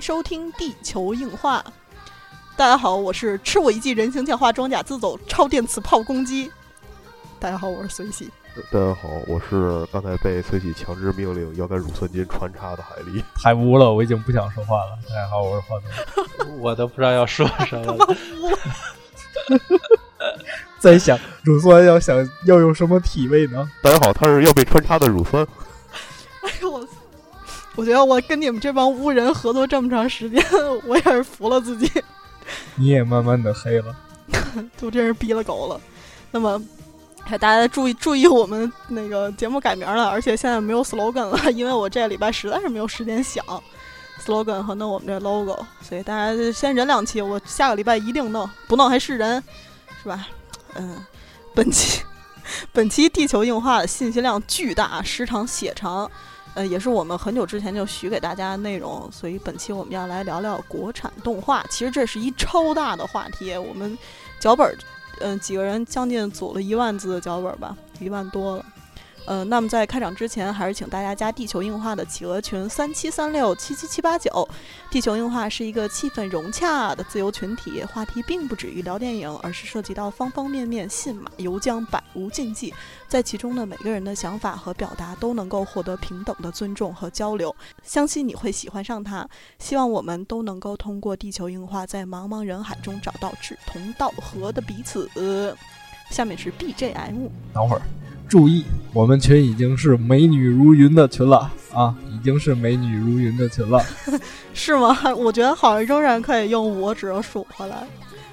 [0.00, 1.58] 收听《地球硬化》。
[2.56, 6.50] 大家好，我是吃我一记人形强化装甲自走超电磁炮攻击。
[7.38, 8.30] 大家好，我是随喜。
[8.70, 13.22] 大家好，我是刚才被随喜强制命令要跟乳酸菌穿插的海丽。
[13.34, 14.98] 太污了，我已经不想说话了。
[15.08, 15.76] 大家好，我是华
[16.38, 16.56] 东。
[16.60, 18.16] 我都不知道要说什么了。
[20.78, 23.70] 在想乳酸要想要用什么体位呢？
[23.82, 25.46] 大家好，他是要被穿插的乳酸。
[27.80, 30.44] 我，我觉得我跟你们这帮污人合作这么长时间，
[30.84, 31.90] 我也是服了自己。
[32.76, 33.96] 你也慢慢的黑了，
[34.76, 35.80] 就真是逼了狗了。
[36.30, 36.62] 那么，
[37.26, 43.42] 大家注意注意，我们那个节目改名了，而且现在没有 slogan 了，因为我这礼拜实在是没有时间想
[44.22, 49.42] slogan 和弄我们这 logo，所以大家先忍两期，我下个礼拜一定弄，不弄还是人，
[50.02, 50.26] 是吧？
[50.74, 51.02] 嗯，
[51.54, 52.02] 本期
[52.72, 56.10] 本期地球硬化的信息量巨大，时长血长。
[56.54, 61.64] 呃，也是我们很久之前就许给大家的内容，所以本期我们要来聊聊国产动画。
[61.70, 63.96] 其实这是一超大的话题，我们
[64.40, 64.76] 脚本，
[65.20, 68.64] 嗯，几个人将近组了一万字的脚本吧，一万多了。
[69.26, 74.48] 呃，那么在开场之前，还是请大家加地球硬化的企鹅群三七三六七七七八九。
[74.90, 82.74] 地球硬化是一个气氛融洽的自由群体，话题并不止于聊电影，而是涉及到方方面面，信马由缰，百无禁忌。
[83.06, 87.54] 在其中的每个人的想法和表达都能够获得平等的尊重和交流，
[87.84, 89.28] 相信你会喜欢上它。
[89.58, 95.08] 希望我们都能够通过地球硬化，在茫茫人海中找到志同道合的彼此。
[96.10, 97.82] 下面是 BGM，等会儿。
[98.30, 103.84] 注意，我们群已经是美女如云的群了啊，已经是美女如云的群了，
[104.54, 104.96] 是吗？
[105.16, 107.84] 我觉得好像仍然可以用五指数回来，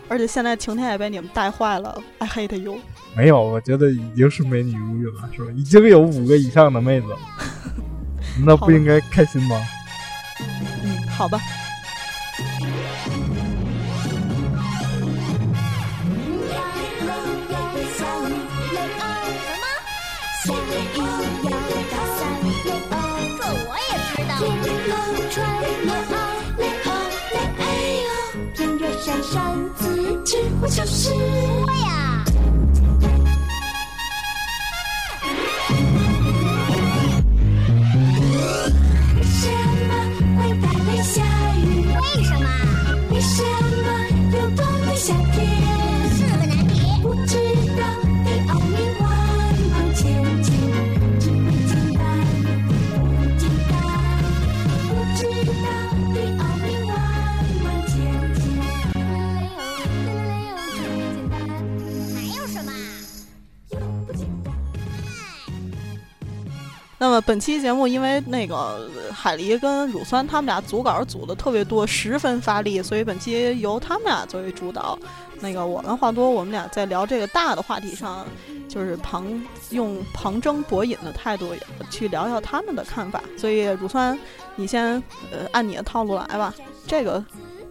[0.07, 2.77] 而且现在晴天也被你们带坏了，I hate you。
[3.16, 5.51] 没有，我觉得已经是美女如云了，是吧？
[5.55, 7.07] 已经有五个以上的妹子，
[8.45, 9.59] 那不应该开心吗？
[10.83, 11.39] 嗯，好吧。
[30.59, 31.96] 我就是我呀！
[66.99, 74.97] 那么本期节目，因为那个海狸跟乳酸他们俩组稿组的特别多，十分发力，所以本期由他们俩作为主导。
[75.39, 78.25] 那个我跟话多，我们俩在聊这个大的话题上，
[78.67, 79.23] 就是旁
[79.69, 81.53] 用旁征博引的态度
[81.91, 83.21] 去聊聊他们的看法。
[83.37, 84.17] 所以乳酸，
[84.55, 84.95] 你先
[85.31, 86.51] 呃按你的套路来吧。
[86.87, 87.23] 这个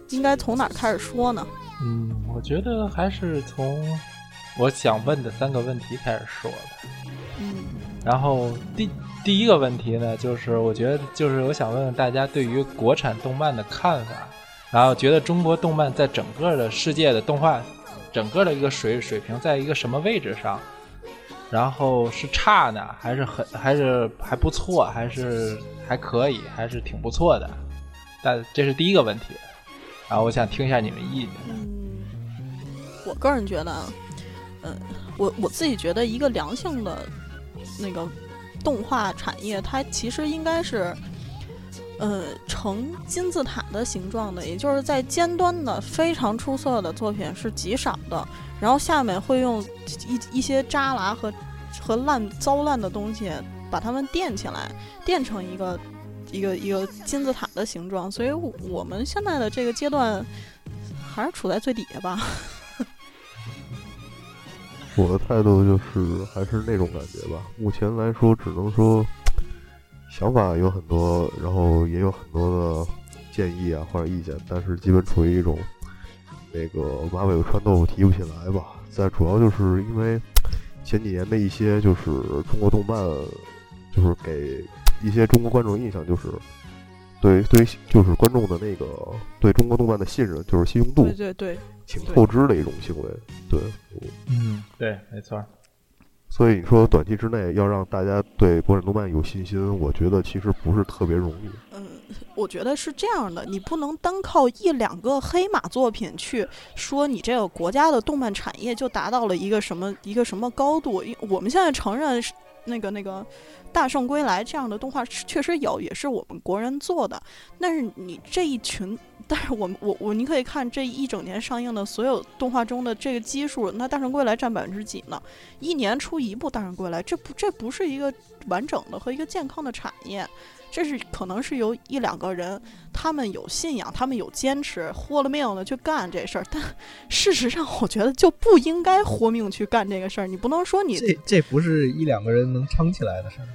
[0.09, 1.45] 应该从哪儿开始说呢？
[1.83, 3.85] 嗯，我觉得还是从
[4.57, 6.57] 我想问的三个问题开始说吧。
[7.39, 7.65] 嗯，
[8.05, 8.89] 然后第
[9.27, 14.13] 第一个问题呢，就是我觉得就是我想问问大家对于国产动漫的看法，
[14.71, 17.61] 然后觉得中国动漫在整个的世界的动画，
[18.13, 20.57] 整个的一个水水平在一个什么位置上？
[21.51, 27.49] 然后是差呢，还是很还是还不错，还是还可以，还是挺不错的？
[28.23, 29.35] 但这是第一个问题。
[30.07, 31.31] 然后我想听一下你们意见。
[31.49, 31.67] 嗯，
[33.05, 33.75] 我个人觉得，
[34.61, 34.73] 嗯，
[35.17, 36.97] 我我自己觉得一个良性的
[37.77, 38.07] 那个
[38.63, 40.95] 动画产业，它其实应该是，
[41.99, 48.27] 呃，呈金字塔的形状的，也就是在尖端的非常出色的作品是极少的，
[48.59, 49.63] 然后下面会用
[50.07, 51.33] 一一些渣拉和
[51.81, 53.31] 和烂糟烂的东西
[53.69, 54.71] 把它们垫起来，
[55.05, 55.79] 垫成一个。
[56.29, 60.21] 一个一个金字塔的形状，所以我们现在的这个阶段
[61.09, 62.19] 还是处在最底下吧。
[64.97, 67.39] 我的态度就是还是那种感觉吧。
[67.55, 69.05] 目前来说，只能说
[70.09, 72.49] 想法有很多，然后也有很多
[72.83, 72.91] 的
[73.31, 75.59] 建议啊或者意见，但是基本处于一种
[76.51, 78.63] 那个马尾穿豆腐提不起来吧。
[78.89, 80.19] 再主要就是因为
[80.83, 82.05] 前几年的一些就是
[82.49, 82.97] 中国动漫，
[83.95, 84.65] 就是给
[85.03, 86.23] 一些中国观众印象就是
[87.21, 88.85] 对对就是观众的那个
[89.39, 93.09] 对中国动漫的信任，就是信用度对对对挺透支的一种行为。
[93.49, 93.59] 对，
[94.29, 95.43] 嗯，对，没错。
[96.29, 101.49] 所以你说短期之内要让大家对国产动漫有信心，我觉得其实不是特别容易。
[101.73, 101.87] 嗯，
[102.35, 111.01] 我觉得是这样的，你不能单靠一两个黑马作品去说你这个国家的动漫产业就达到了一个什么一个什么高度。
[111.01, 112.33] 因我们现在承认是
[112.67, 113.21] 那个那个
[113.71, 117.21] 《大圣归来》这样的动画确实有，也是我们国人做的。
[117.59, 118.97] 但是你这一群，
[119.27, 125.21] 但是我们我我你可以看这一整年上映的所有动画中的这个基数，那《大圣归来》占百分之几呢？
[125.59, 128.13] 一年出一部《大圣归来》，这不这不是一个
[128.47, 130.27] 完整的和一个健康的产业。
[130.69, 132.61] 这是可能是由一两个人，
[132.93, 136.45] 他们有信仰，他们有坚持，豁了命的去干这事儿。
[136.51, 136.61] 但
[137.09, 140.27] 事实上，我觉得就不应该豁命去干这个事儿。
[140.27, 143.47] 你不能说你这这不是一两个人能撑起来的事儿。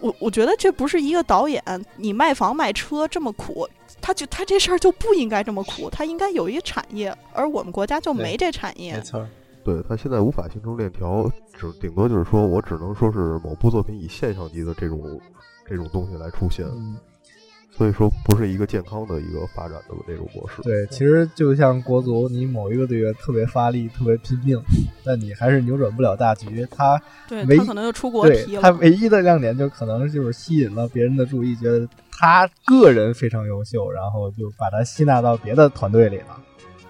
[0.00, 1.62] 我我觉得这不是一个导演，
[1.96, 3.68] 你卖房卖车这么苦，
[4.00, 9.00] 他就他这事儿就不应该这么苦，他应该有一个产业，而我们国家就没这产业没。
[9.02, 9.26] 错，
[9.64, 15.20] 对他现在无法形成链条，只顶多就是说我只能说是某部作品以现象级的这种
[15.68, 16.96] 这种东西来出现，嗯，
[17.70, 20.62] 所以说不是一个健康的一个发展的这种模式。
[20.62, 24.60] 对，其实就像国足，你某一个队员特别发力、特别拼命，
[25.04, 26.66] 但你还是扭转不了大局。
[26.70, 27.00] 他
[27.30, 28.62] 唯对他可能就出国对踢了。
[28.62, 36.40] 他唯一的亮点就可能就是吸引了别人的注意，觉得他个人非常优秀，然后就把他吸纳到别的团队里了。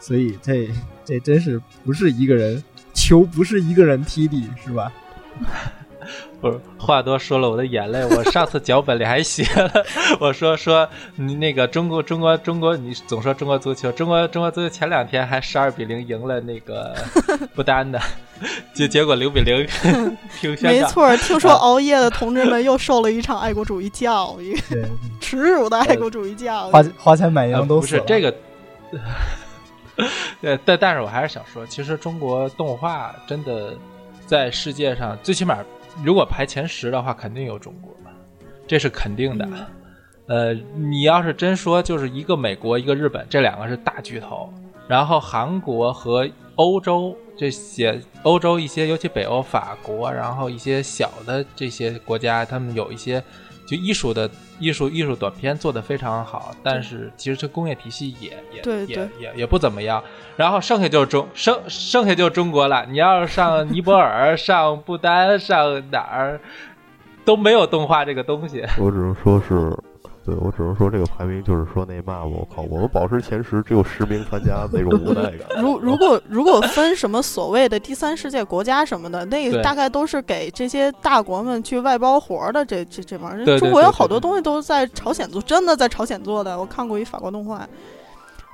[0.01, 0.71] 所以这
[1.05, 2.63] 这真是不是一个人
[2.95, 4.93] 球，不是一个人踢的，是吧？
[6.41, 8.05] 不是话多说了我的眼泪。
[8.05, 9.71] 我上次脚本里还写了，
[10.21, 16.95] 我说说你那个中国中国中国，你总说中国足球，中国中国足球前两天还十二比零赢了那个
[17.55, 18.01] 不丹的，
[18.73, 19.67] 结结果零比零
[20.41, 20.69] 听宣告。
[20.69, 24.57] 没错，听说 熬夜的同志们又受了一场爱国主义教育，
[25.21, 26.87] 耻辱的爱国主义教花育。
[26.89, 28.03] 花花钱买呃羊都死了。
[28.03, 28.35] 不是这个。
[30.43, 33.75] 呃，但但是我还是想说，其实中国动画真的
[34.27, 35.59] 在世界上，最起码
[36.05, 37.93] 如果排前十的话，肯定有中国，
[38.67, 39.49] 这是肯定的。
[39.51, 39.67] 嗯
[40.29, 44.53] 呃，你要是真说，就是一个美国，一个日本，这两个是大巨头，
[44.87, 53.25] 然后韩国和欧洲这些欧洲一些，尤其北欧、法国，然后一些小的这些国家，他们有一些
[53.69, 60.03] 就艺术的艺术艺术短片做的非常好，但是其实这工业体系也也也对对也也不怎么样。
[60.39, 62.87] 然后剩下就是中剩剩下就是中国了。
[62.89, 66.41] 你要是上尼泊尔、 上不丹、上哪儿，
[67.27, 68.65] 都没有动画这个东西。
[68.81, 69.77] 我只能说是，
[70.29, 75.49] 对我只能说这个排名就是说那嘛，我靠，我们保持前十只有十名参加那种无奈感。
[75.63, 82.63] 如如果如果分什么所谓的第三世界国家什么的，那 个大概都是给这些大国们去外包活儿的。
[82.63, 86.59] 这这这帮人，中国有好多东西都是在朝鲜做，真的在朝鲜做的。
[86.59, 87.67] 我看过一法国动画，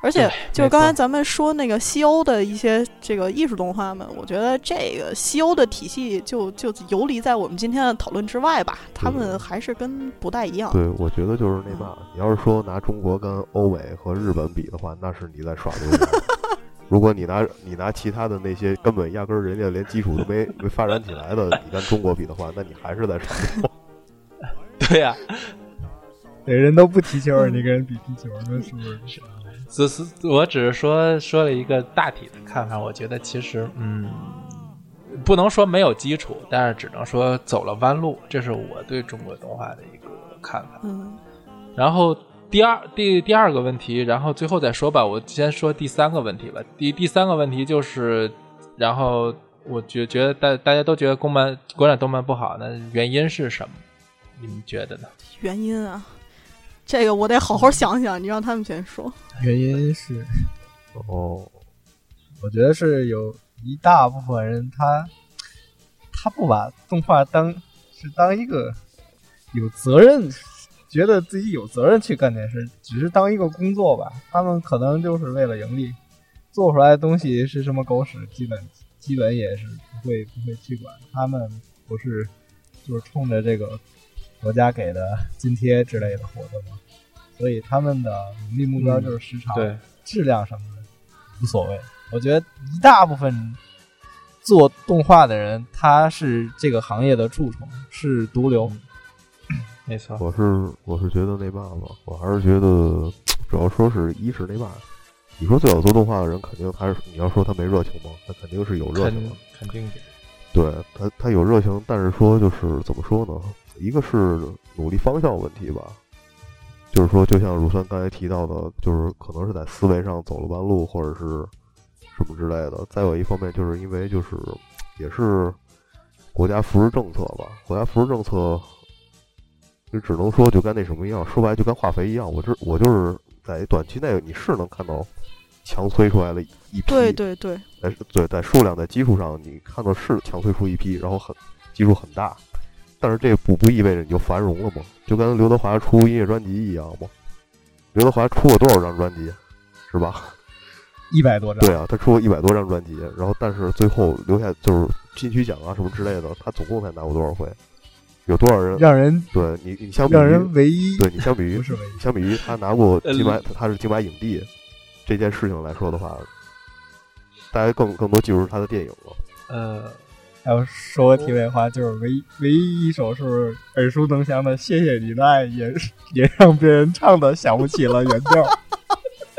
[0.04, 10.70] 而且就是刚才咱们说那个西欧的一些这个艺术动画们，我觉得这个西欧的体系就就游离在我们今天的讨论之外吧，他们还是跟不太一样。
[10.72, 16.08] 对，我觉得就是那嘛，你要是说拿中国跟欧美和日本比的话，那是你在耍流氓。
[16.90, 23.70] 如果你拿你拿其他的那些根本压根儿人家连基础都没没发展起来的，你跟中国比的话，那你还是在耍流氓。
[24.86, 25.16] 对呀、
[26.44, 29.22] 对人都不踢球，你跟人比踢球，那是不是？
[29.68, 34.10] 只是我只是说说了一个大体的看法，我觉得其实嗯，
[35.24, 40.08] 不能说没有基础，但是只能说走了弯路，这是我对中国动画的一个
[40.40, 40.80] 看法。
[40.84, 41.16] 嗯，
[41.76, 42.16] 然后
[42.50, 46.62] 第二第第二个问题，然后最后再说吧，我先说第三个问题吧。
[46.76, 48.30] 第第三个问题就是，
[48.76, 53.74] 然后我觉觉得大大家都觉得公漫国产动漫不好，那原因是什么？
[54.40, 55.08] 你们觉得呢？
[55.40, 56.04] 原因啊，
[56.84, 58.22] 这个我得好好想想。
[58.22, 59.12] 你让他们先说。
[59.42, 60.24] 原因是，
[61.08, 61.50] 哦，
[62.42, 65.08] 我觉得是有一大部分人他
[66.12, 67.52] 他不把动画当
[67.92, 68.72] 是当一个
[69.52, 70.30] 有责任，
[70.88, 74.12] 觉得自己有责任去干这事，只是当一个工作吧。
[74.30, 75.92] 他们可能就是为了盈利，
[76.52, 80.94] 做出来的东西是什么狗屎，基本基本也是不会不会去管。
[81.12, 81.48] 他们
[81.88, 82.28] 不是
[82.86, 83.78] 就是冲着这个
[84.44, 86.78] 国家给的津贴之类的活动吗？
[87.36, 88.10] 所以他们的
[88.52, 89.52] 盈利目标就是时长。
[89.56, 90.82] 对，质量什么的
[91.42, 91.80] 无所谓。
[92.12, 92.38] 我觉得
[92.72, 93.52] 一大部分
[94.42, 98.70] 做动画的人，他是这个行业的蛀虫，是毒瘤。
[99.86, 103.12] 没错，我是我是觉得那嘛吧，我还是觉得
[103.48, 104.70] 主要说是一是那嘛。
[105.38, 108.10] 你说最好做动画的人，肯定他是你要说他没热情吗？
[108.26, 109.36] 他肯定是有热情肯的。
[109.58, 109.94] 肯定的。
[110.52, 113.32] 对他，他有热情，但是说就是怎么说呢？
[113.76, 114.40] 一个是
[114.76, 115.82] 努力方向问题吧，
[116.92, 121.46] 就是说，就像如酸刚才提到的，就是可能是在思维上走了弯路，或者是
[122.16, 122.86] 什么之类的。
[122.88, 124.36] 再有一方面，就是因为就是
[124.98, 125.52] 也是
[126.32, 128.60] 国家扶持政策吧，国家扶持政策
[129.92, 135.06] 就只能说就跟那什么一样，说白了就跟化肥一样，我这我就是在短期内你是能看到
[135.64, 141.34] 强推出来了一批，对对对，在对在数量在基数上你看到是强推出一批，然后很
[141.72, 142.36] 基数很大，
[143.04, 144.80] 但是这不不意味着你就繁荣了吗？
[145.06, 147.06] 就跟刘德华出音乐专辑一样吗？
[147.92, 149.30] 刘德华出过多少张专辑，
[149.92, 150.24] 是吧？
[151.12, 157.46] 一百多张，对啊，他出过一百多张专辑，然后但是最后留下就是金曲奖啊什么之类的，他总共才拿过多少回？
[158.24, 158.78] 有多少人？
[158.78, 164.42] 让人对你，你相比让于人唯一对你相比于不是唯一，相比于他拿过呃金马，他是金马影帝
[165.04, 166.16] 这件事情来说的话，
[167.52, 169.12] 大家更更多记住他的电影了。
[169.50, 169.92] 呃，
[170.44, 175.72] 还有说个题外话，就是唯一唯一一首是耳熟能详的《谢谢你的爱》，也
[176.12, 178.46] 也让别人唱的想不起了原调。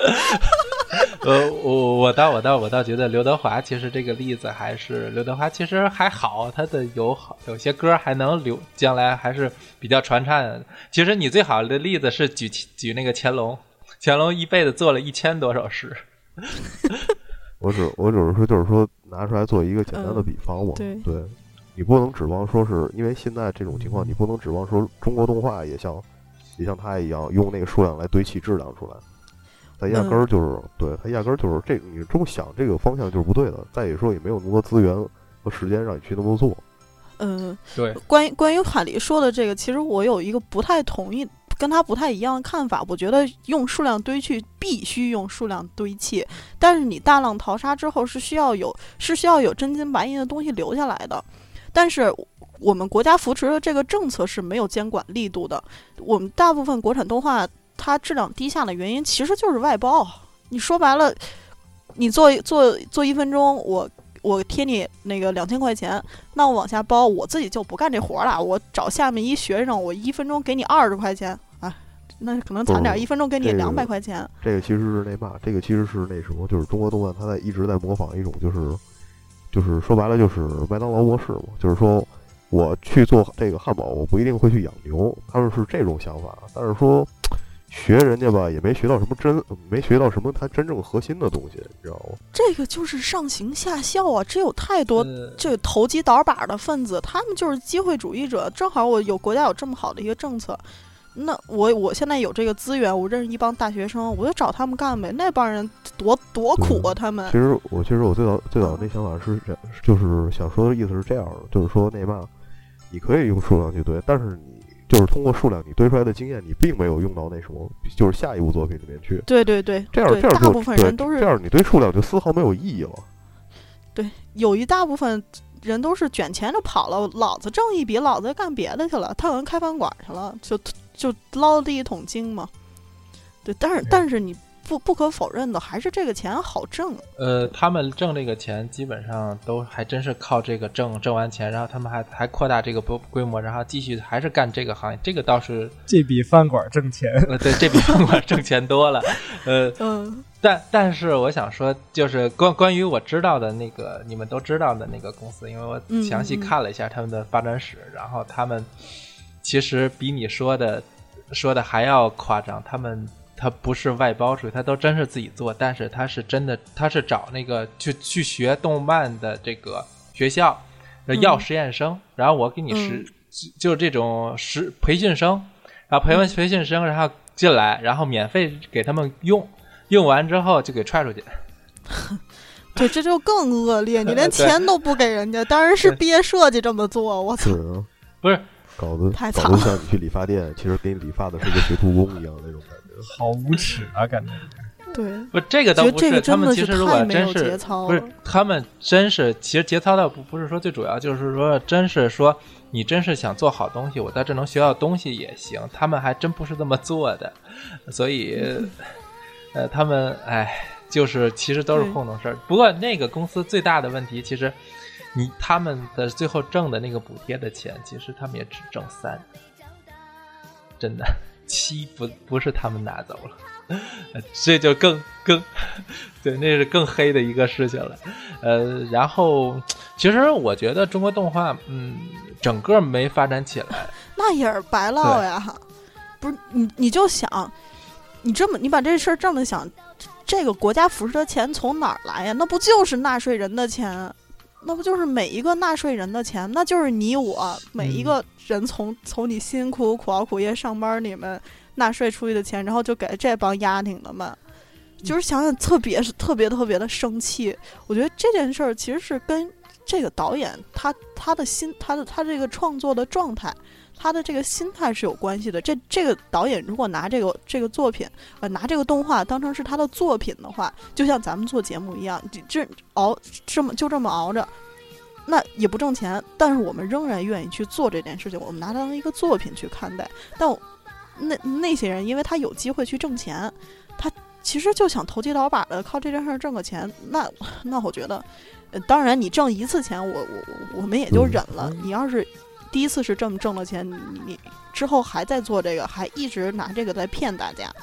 [1.22, 10.64] 呃，我我倒我倒我倒觉得刘德华其实这个例子还是刘德华其实还好，他的有好有些歌还能留，将来还是比较传唱的。
[10.92, 13.58] 其实你最好的例子是举举那个乾隆，
[14.02, 15.96] 乾隆一辈子做了一千多首诗。
[17.60, 20.74] 我只我只是说，就是说拿出来做一个简单的比方嘛。
[20.76, 21.24] 对对，
[21.76, 26.02] 你不能指望说是因为现在这种情况，你不能指望说中国动画也像
[26.58, 28.94] 也像他一样用那个数量来堆砌质量出来。
[29.78, 33.66] 他压根儿就是、对他压根儿就是这你这么想这个方向就是不对的。
[33.74, 34.96] 再也说也没有那么多资源
[35.44, 36.58] 和时间让你去那么做。
[37.18, 42.84] 嗯，对，关于关于海狸说的这个，其实我有一个不太同意，跟他不太一样的看法。
[42.88, 46.26] 我觉得用数量堆砌必须用数量堆砌，
[46.60, 51.24] 但是你大浪淘沙之后是需要有是需要有真金白银的东西留下来的。
[51.74, 52.14] 但是
[52.60, 55.62] 我们国家扶持的这个政策是没有监管力度的。
[56.00, 60.08] 我们大部分国产动画它质量低下的原因其实就是外包。
[60.50, 61.14] 你说白了，
[61.96, 63.90] 你做做做一分钟，我
[64.22, 66.02] 我贴你那个两千块钱，
[66.36, 68.42] 那我往下包，我自己就不干这活了。
[68.42, 71.38] 我找下面一学生，我一分钟给你二十块钱，
[72.18, 74.28] 那可能惨点儿，一分钟给你两百块钱。
[74.42, 78.58] 这个其实是那嘛，这个其实是那什么，就是中国动漫它在一直在模仿一种就是
[79.52, 82.06] 就是说白了就是麦当劳模式嘛，就是说
[82.50, 87.06] 我去做这个汉堡，我不一定会去养牛，他们是这种想法，但是说
[87.70, 92.18] 学人家吧，也没学到什么真，没学到什么它真正核心的东西，你知道吗？
[92.32, 94.24] 这个就是上行下效啊！
[94.24, 98.50] 这有太多呃这投机倒把的分子，他们就是机会主义者。
[98.52, 100.58] 正好我有国家有这么好的一个政策，
[101.16, 105.12] 那我我现在有这个资源，我认识一帮大学生，我就找他们干呗。
[105.14, 105.68] 那帮人
[105.98, 107.38] 多多苦啊，他们其。
[107.38, 112.24] 实我其实我最早最早那想法是这样，就是想说的意思是这样的，就是说那嘛，
[112.92, 119.24] 你可以用数量去堆，但是你就是通过数量你堆出来的经验，你并没有用到那什么，就是下一部作品里面去。
[119.26, 122.92] 对对对，这样对这样就大部分人都是这样，你堆数量就丝毫没有意义了。
[123.94, 125.24] 对有一大部分
[125.62, 130.60] 人都是卷钱就跑了，老子挣一笔，老子干别的去了，他可能开饭馆去了，就
[130.96, 132.48] 就捞了第一桶金嘛。
[133.44, 134.36] 对，但是但是你
[134.68, 136.96] 不不可否认的，还是这个钱好挣。
[137.20, 147.08] 呃，他们挣这个钱基本上都还真是靠这个挣挣完钱，然后他们还还扩大这个规规模，然后继续还是干这个行业，这个倒是 这比饭馆挣钱。
[147.30, 149.00] 呃对这比饭馆挣钱多了。
[149.46, 158.66] 呃， 嗯但但是我想说，就是关关于我知道的那个你们都知道的那个公司，因为我嗯详细看了一下他们的发展史，然后他们
[159.46, 160.82] 其实比你说的
[161.32, 163.08] 说的还要夸张，他们。
[163.38, 170.58] 他不是外包出去，他都真是自己做，但是他是真的，他是找那个去去学动漫的这个学校，
[171.06, 175.32] 呃要嗯实验生，然后我给你实、就就是这种实培训生，
[175.90, 179.46] 然后培完培训生，然后进来，然后免费给他们用，
[179.90, 181.22] 用完之后就给踹出去。
[182.74, 187.22] 对，这就更恶劣，你连 钱都不给人家，当然是对毕业设计这么做。
[187.22, 187.52] 我操
[188.22, 188.40] 不是，
[188.78, 192.96] 搞得太惨了搞得像你去理发店，其实给你理发的是个学徒工一样那种感觉。
[193.18, 194.08] 好无耻啊！
[194.08, 194.32] 感觉
[194.94, 198.02] 对，不，这个倒不是，他们其实如果太没有真是节操不是。
[198.24, 202.34] 他们真是，其实节操倒不不是说最主要，就是说真是说
[202.72, 205.60] 你真是想做好东西，我在这能学到东西也行。
[205.74, 207.34] 他们还真不是这么做的，
[207.92, 208.42] 所以
[209.54, 210.50] 呃，他们哎，
[210.90, 212.38] 就是其实都是糊弄事儿。
[212.48, 214.52] 不过那个公司最大的问题，其实
[215.16, 219.20] 你他们的最后挣的那个补贴的钱，其实他们也只挣三，
[220.78, 221.06] 真的
[221.48, 223.32] 七不不是他们拿走了。
[224.14, 225.42] 呃这就更更，
[226.22, 227.98] 对，那是更黑的一个事情了。
[228.42, 229.60] 呃，然后
[229.98, 231.98] 其实我觉得中国动画，嗯，
[232.40, 233.88] 整个没发展起来。
[234.16, 235.44] 那也是白唠呀。
[236.20, 237.52] 不是你，你就想，
[238.22, 239.68] 你这么你把这事儿这么想，
[240.26, 242.34] 这个国家扶持的钱从哪儿来呀？
[242.34, 244.14] 那不就是纳税人的钱？
[244.66, 246.52] 那不就是每一个纳税人的钱？
[246.52, 251.40] 那就是你我每一个人从从你辛辛苦苦苦熬苦夜上班，你们
[251.76, 254.36] 纳税出去的钱，然后就给这帮丫挺的们。
[255.04, 257.56] 就是想想特别是特别特别的生气。
[257.86, 259.48] 我觉得这件事儿其实是跟
[259.86, 263.54] 这个导演他他的心他的他这个创作的状态。
[263.98, 265.62] 他的这个心态是有关系的。
[265.62, 268.08] 这这个导演如果拿这个这个作品，
[268.40, 274.48] 呃，拿这个动画当成是他的作品的话，就像咱们做节目一样，这这熬这么就这么熬着，
[275.26, 280.10] 那也不挣钱，但是我们仍然愿意去做这件事情，我们拿它当一个作品去看待。
[280.38, 280.56] 但
[281.18, 283.52] 那那些人，因为他有机会去挣钱，
[283.98, 284.12] 他
[284.44, 286.92] 其实就想投机倒把的靠这件事儿挣个钱。
[287.10, 287.30] 那
[287.64, 288.24] 那我觉得，
[288.72, 291.72] 呃，当然你挣一次钱，我我我我们也就忍了。
[291.82, 292.28] 你要是
[292.72, 294.40] 第一次是这么挣了钱，你你
[294.74, 297.74] 之后还在做这个，还一直拿这个在骗大家，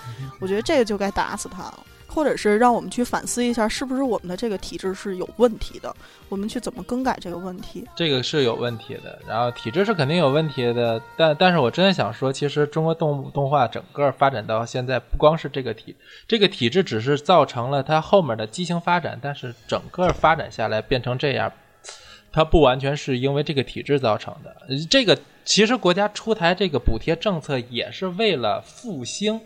[0.41, 5.95] 我觉得这个就该打死他了，或者是让我们去反思一下，是不是我们的这个体制是有问题的，
[6.29, 7.87] 我们去怎么更改这个问题。
[7.97, 15.97] 这个是有问题的，然后体制是肯定有问题的，但但是我真的想说，其实中国动动画整个发展到现在，不光是这个体
[16.29, 21.51] 这个体制，只是造成了它后面的畸形发展，但是整个发展下来变成这样，
[22.33, 24.57] 它不完全是因为这个体制造成的。
[24.69, 29.41] 呃这个其实国家出台这个补贴政策也是为了复兴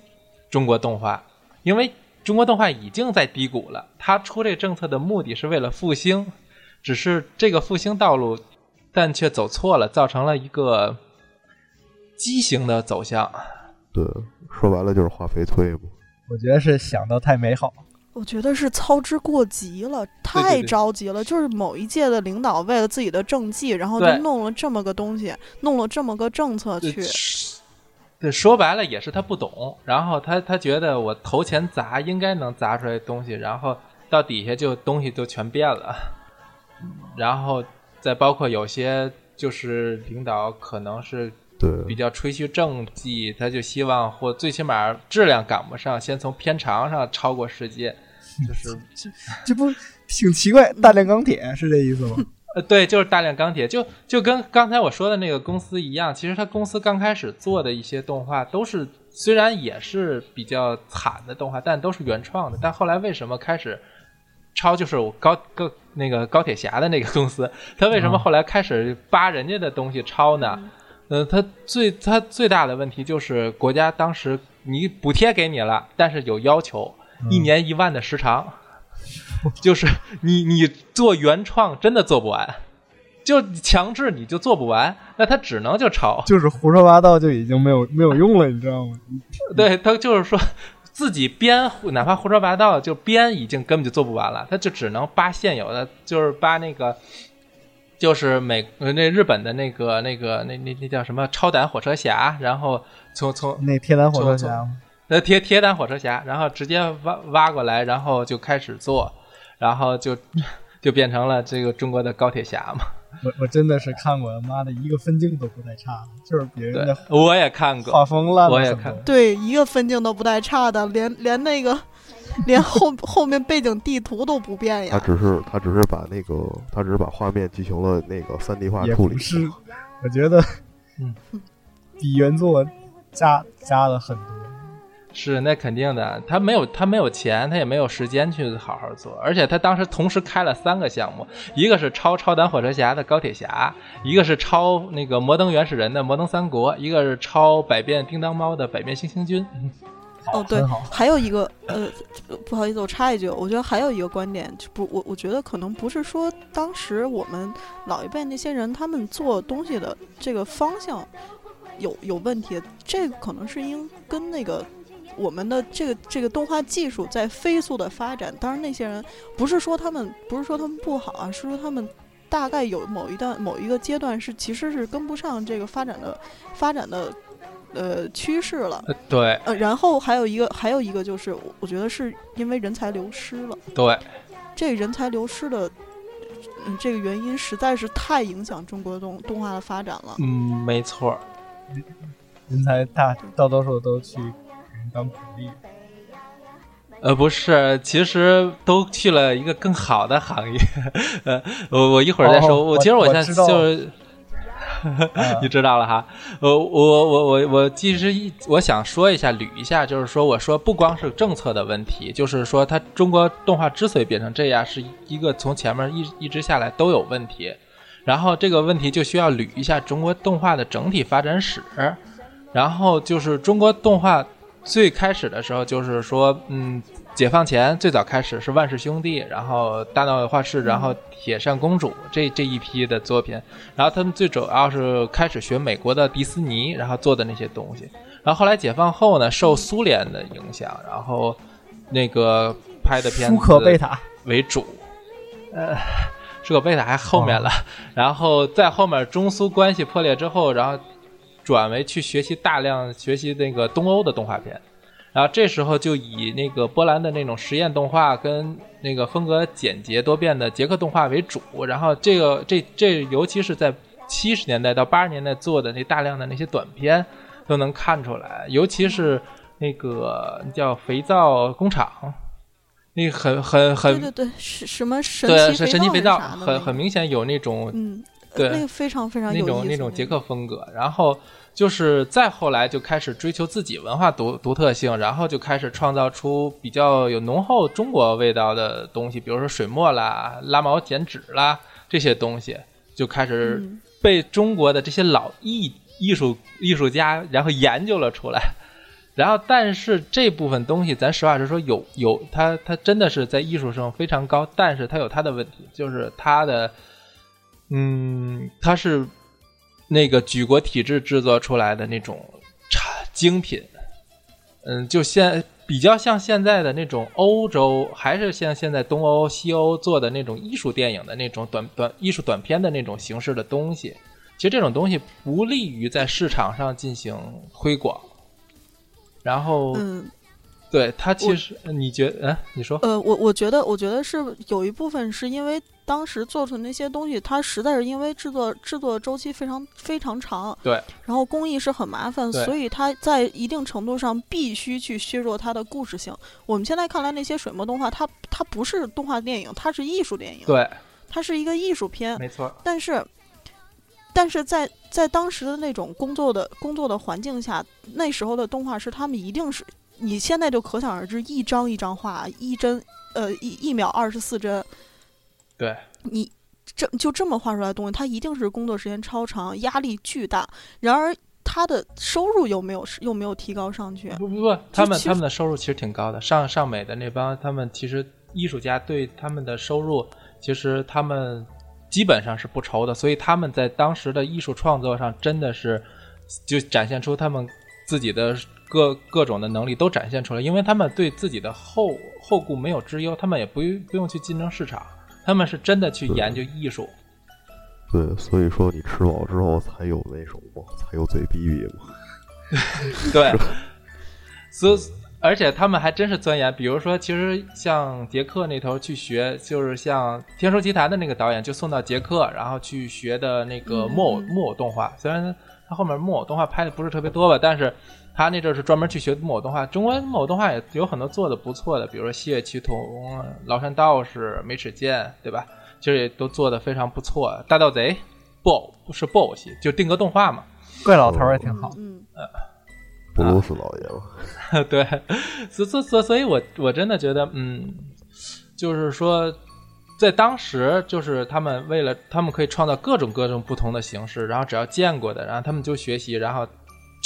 [0.51, 1.25] 中国动画，
[1.63, 6.33] 因为中国动画已经在低谷了，它出这个政策的目的是为了复兴。
[6.83, 8.39] 只是这个复兴道路，
[8.93, 10.97] 但却走错了，造成了一个
[12.17, 13.29] 畸形的走向。
[13.93, 14.05] 对，
[14.53, 15.81] 说白了就是化肥催嘛。
[16.31, 17.73] 我觉得是想的太美好，
[18.17, 21.23] 我觉得是操之过急了，太着急了。
[21.23, 26.95] 就是某一届的领导为了自己的政绩，然后就弄了这么个东西，弄了这么个政策去。
[28.19, 33.77] 对，说白了也是他不懂，然后他他觉得我投钱砸应该能砸出来东西，然后
[34.09, 35.95] 到底下就东西就全变了，
[37.19, 37.63] 然后
[38.01, 47.95] 再包括有些就是领导可能是对，比较吹嘘政绩，他就希望或最起码质量赶不上，先从片长上超过世界，
[48.47, 48.77] 就是
[49.47, 49.73] 这不
[50.09, 50.73] 挺奇怪？
[50.83, 52.17] 大炼钢铁是这意思吗？
[52.57, 62.59] 呃，对，就是大量钢铁，就就跟刚才我说的那个公司一样，其实他公司刚开始做的一些动画都是虽然也是比较惨的动画，但都是原创的。
[62.61, 63.79] 但后来为什么开始
[64.55, 64.75] 抄？
[64.75, 70.59] 就是我高高那个高铁侠的那个公司，他为什么后来开始扒人家的东西抄呢？
[71.09, 76.95] 呃，他最他最大的问题就是国家当时你补贴给你了，但是有要求，
[77.31, 78.55] 一年一万的时长。
[79.61, 79.87] 就是
[80.23, 82.57] 你你做原创真的做不完，
[83.25, 86.23] 就强制你就做不完，那他只能就抄。
[86.27, 88.99] 就是胡说八道就已经没有没有用了，你知道吗？
[89.57, 90.39] 对他就是说
[90.83, 96.97] 自己编，哪怕胡说八道，就编已经根本就做不完了，他就只能扒现有的，就是扒那个。
[97.99, 104.77] 就是美呃那日本的那个那个那那那叫什么超胆火车侠，然后从从那铁胆火车侠吗？
[105.09, 109.13] 呃铁铁胆火车侠，然后直接挖挖过来，然后就开始做，
[109.59, 110.17] 然后就
[110.81, 112.85] 就变成了这个中国的高铁侠嘛。
[113.25, 117.91] 我我真的是看过，妈的一个分镜都不带差的，就是别人的，我也看过。
[117.91, 121.79] 画风烂了我也看对，一个分镜都不带差的，连连那个，
[122.45, 124.91] 连后后面背景地图都不变呀。
[124.93, 129.17] 他只是他只是把那个他只是把画面进行了那个三 D 化也处理。
[129.17, 129.49] 是，
[130.03, 130.39] 我觉得，
[131.01, 131.15] 嗯，
[131.99, 132.63] 比原作
[133.13, 134.36] 加加了很多。
[135.19, 143.75] 是，那肯定的，他没有他没有钱，他也没有时间去好好做，而且他当时同时开了三个项目，一个是超超胆火车侠的高铁侠，
[144.05, 149.45] 一个是超那个摩登原始人的摩登三国，一个是超百变叮当猫的百变星星君。
[150.35, 151.89] 哦，对，还有一个呃，
[152.45, 157.55] 不好意思，我插一句，我觉得还有一个观点，就不，我我觉得可能不是说当时我们
[157.87, 161.07] 老一辈那些人他们做东西的这个方向
[161.79, 164.67] 有有问题，这个可能是因跟那个
[165.17, 168.35] 我们的这个这个动画技术在飞速的发展。
[168.39, 169.05] 当然，那些人
[169.37, 171.89] 不是说他们不是说他们不好啊，是说他们
[172.29, 176.19] 大概有某一段某一个阶段是其实是跟不上这个发展的
[176.55, 177.13] 发展的
[177.73, 178.85] 呃趋势了。
[178.87, 183.57] 呃对呃，然后还有一个，还有一个就是，我我觉得是因为人才流失了。
[183.75, 183.99] 对，
[184.55, 185.71] 这人才流失的，
[186.67, 190.17] 嗯，这个原因实在是太影响中国动动画的发展了。
[190.19, 191.21] 嗯，没错儿。
[192.49, 194.21] 人才大大多数都去
[194.97, 195.51] 当苦力，
[197.03, 200.59] 呃，不是，其实都去了一个更好的行业。
[201.25, 202.57] 呃，我我一会儿再说。
[202.57, 203.91] 哦我其实现在我知道就是，
[205.13, 206.07] 啊 你知道了哈。
[206.41, 217.55] 呃，我我我我其实一我想说一下捋一下，就是说我说不光是政策的问题，就是说它中国动画之所以变成这样，是一个从前面一一直下来都有问题。
[218.07, 221.63] 然后这个问题就需要捋一下中国动画的整体发展史。
[222.53, 224.27] 然后就是中国动画
[224.67, 226.83] 最开始的时候，就是说，嗯，
[227.15, 233.41] 解放前最早开始是万氏兄弟，然后大闹画室，然后铁扇公主这这一批的作品，
[233.77, 237.89] 然后他们最主要是开始学美国的迪斯尼，然后做的那些东西。
[238.25, 241.35] 然后后来解放后呢，受苏联的影响，然后
[241.91, 243.99] 那个拍的片子舒克贝塔。
[244.25, 244.67] 为主，
[245.55, 245.77] 呃，
[246.43, 247.49] 舒克贝塔还后面了，
[247.95, 250.77] 然后在后面中苏关系破裂之后，然后
[251.47, 254.61] 转为去学习大量学习那个东欧的动画片，
[255.13, 263.73] 然后这时候就以那个波兰的那种实验动画跟那个风格简洁多变的捷克动画为主，然后这个这这尤其是在
[264.09, 267.07] 七十年代到八十年代做的那大量的那些短片
[267.47, 269.23] 都能看出来，尤其是
[269.59, 271.89] 那个叫肥皂工厂。
[272.99, 278.03] 那个很很很对对对，是什么神对，奇是神奇肥皂，很很明显有那种嗯，
[278.35, 281.15] 对那个非常非常那种那种捷克风格，然后
[281.57, 292.59] 就是再后来就开始追求自己文化独独特性，然后就开始创造出比较有浓厚中国味道的东西，比如说水墨啦、拉毛剪纸啦这些东西，
[292.95, 298.41] 就开始嗯被中国的这些老艺艺术艺术家然后研究了出来。
[299.15, 306.71] 然后，但是这部分东西，咱实话实说，有有它，它真的是在艺术上非常高，但是它有它的问题，就是它的，
[307.71, 309.07] 嗯，它是
[309.89, 312.25] 那个举国体制制作出来的那种
[312.71, 313.63] 产精品，
[314.65, 323.95] 嗯，就现比较像现在的那种欧洲，还是像现在东欧、西欧做的那种艺术电影的那种短短艺术短片的那种形式的东西。
[324.37, 327.17] 其实这种东西不利于在市场上进行
[327.55, 328.01] 推广。
[329.23, 329.77] 然后，
[330.71, 346.15] 对它其实你觉得，嗯，你说，呃，我我觉得我觉得是有一部分是因为当时做出那些东西，它实在是因为制作制作周期非常非常长，对，然后工艺是很麻烦，所以它在一定程度上必须去削弱它的故事性。
[346.45, 350.69] 我们现在看来那些水墨动画，它它不是动画电影，它是艺术电影，对，
[351.09, 353.07] 它是一个艺术片，没错，但是，
[354.13, 359.65] 但是在在当时的那种工作的工作的环境下，那时候的动画师他们一定是，
[359.99, 362.83] 你现在就可想而知，一张一张画，一帧，
[363.15, 364.65] 呃，一一秒二十四帧，
[365.57, 366.31] 对，你
[366.75, 370.49] 这就这么画出来的东西，它一定是工作时间超长，压力巨大。
[370.81, 374.11] 然而，他的收入又没有又没有提高上去。
[374.19, 376.21] 不不不，他们他们的收入其实挺高的。
[376.21, 380.05] 上上美的那帮，他们其实艺术家对他们的收入，
[380.41, 381.47] 其实他们
[381.89, 385.83] 基本上是不愁的，所以他们在当时的艺术创作上真的是
[386.45, 387.49] 就展现出他们
[387.87, 388.37] 自己的
[388.69, 394.85] 各各种的能力都展现出来，因为他们对自己的后后顾没有之忧，他们也不用不用去竞争市场，
[395.25, 396.89] 他们是真的去研究艺术。
[397.93, 401.95] 对，所以说你吃饱之后才有那什么，才有嘴逼逼嘛。
[403.13, 403.33] 对，
[404.51, 404.79] 所以
[405.21, 414.93] 而且他们还真是钻研，比如说，其实像杰克那头去学，就是像《天书奇谭》的那个导演就送到杰克，然后去学的那个木偶、嗯木偶动画。
[414.99, 415.35] 虽然
[415.69, 417.73] 他后面木偶动画拍的不是特别多吧，但是
[418.17, 419.67] 他那阵儿是专门去学木偶动画。
[419.67, 422.75] 中国木偶动画也有很多做的不错的，比如说《西岳奇童》
[423.47, 425.47] 《崂山道士》《美齿剑》，对吧？
[425.79, 427.45] 其实也都做的非常不错。
[427.47, 427.95] 大盗贼
[428.43, 430.43] 布偶是布偶戏，就定格动画嘛。
[430.83, 431.71] 怪老头儿也挺好。
[431.77, 432.03] 嗯，
[433.15, 434.87] 布鲁斯老爷嘛， 对，
[435.51, 437.75] 所所所所以我我真的觉得，嗯，
[438.57, 439.33] 就是说，
[439.99, 446.47] 在当时，就是他们为了他们可以创造各种各种不同的形式，然后只要见过的，然后他们就学习，然后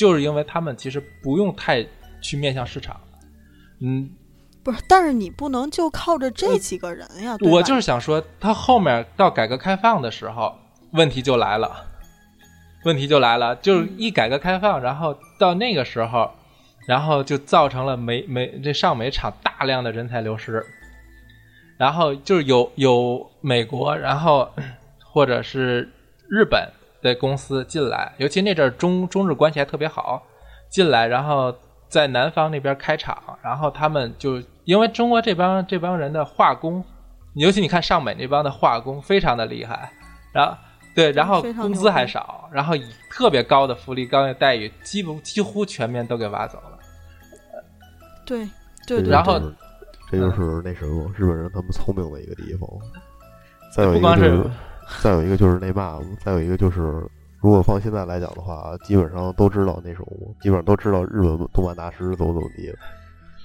[0.01, 1.87] 就是因为他们其实不用太
[2.23, 2.99] 去面向市场，
[3.83, 4.11] 嗯，
[4.63, 7.37] 不是，但是你不能就靠着这几个人呀。
[7.43, 10.57] 我就是想说，他后面到改革开放的时候，
[10.93, 11.85] 问题就来了，
[12.87, 16.31] 问题就来了，就是一改革开放，然后到那个时候，
[16.87, 20.65] 然后就造成了美美这上美厂大量的人才流失，
[21.77, 24.51] 然后就是有有美国，然后
[25.05, 25.93] 或者是
[26.31, 26.67] 日本
[27.03, 30.23] 的公司进来，尤其那阵儿中中日关系还特别好，
[30.71, 31.55] 进来，然后
[31.89, 36.85] 在南方那边开厂，然后他们就因为中国这帮这帮人的化工，
[37.35, 39.91] 尤其你看上美那帮的化工非常的厉害，
[40.33, 40.57] 然后
[40.95, 46.79] 对，然后工资还少，然后以特别高的福利、高的待遇，几乎几乎全面都给挖走了。
[48.27, 48.49] 对
[48.87, 49.41] 对对，然后
[50.11, 52.69] 这就是那什么日本人他们聪明的一个地方。
[53.73, 54.51] 再有一不光是个就是，
[55.03, 56.81] 再有一个就是那嘛，再有一个就是
[57.41, 60.07] 如果放现在来讲的话，基本上都知道那什么，
[60.43, 62.75] 基本上都知道日本动漫大师怎么怎么地。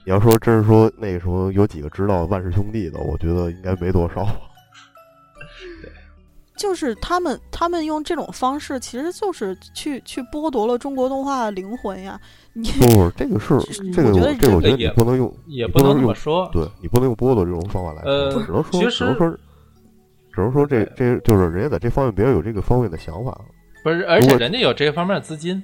[0.06, 4.28] 你要说真是说那个什么有几个知道万氏兄弟的，我觉得应该没多少。
[6.56, 12.18] 就是他们他们用这种方式，其实就是去去剥夺了中国动画的灵魂呀。
[12.54, 13.60] 你不不，这个是
[13.92, 16.50] 这个我觉得这个我觉得也你不能用，也不能这么说。
[16.54, 19.38] 对你不能用剥夺这种方法来说，呃只能说只能说
[20.36, 23.40] 只能说这这就是人家在这方面比较有这个方面的想法。
[23.84, 25.64] 不是，而且人家有这方面的资金。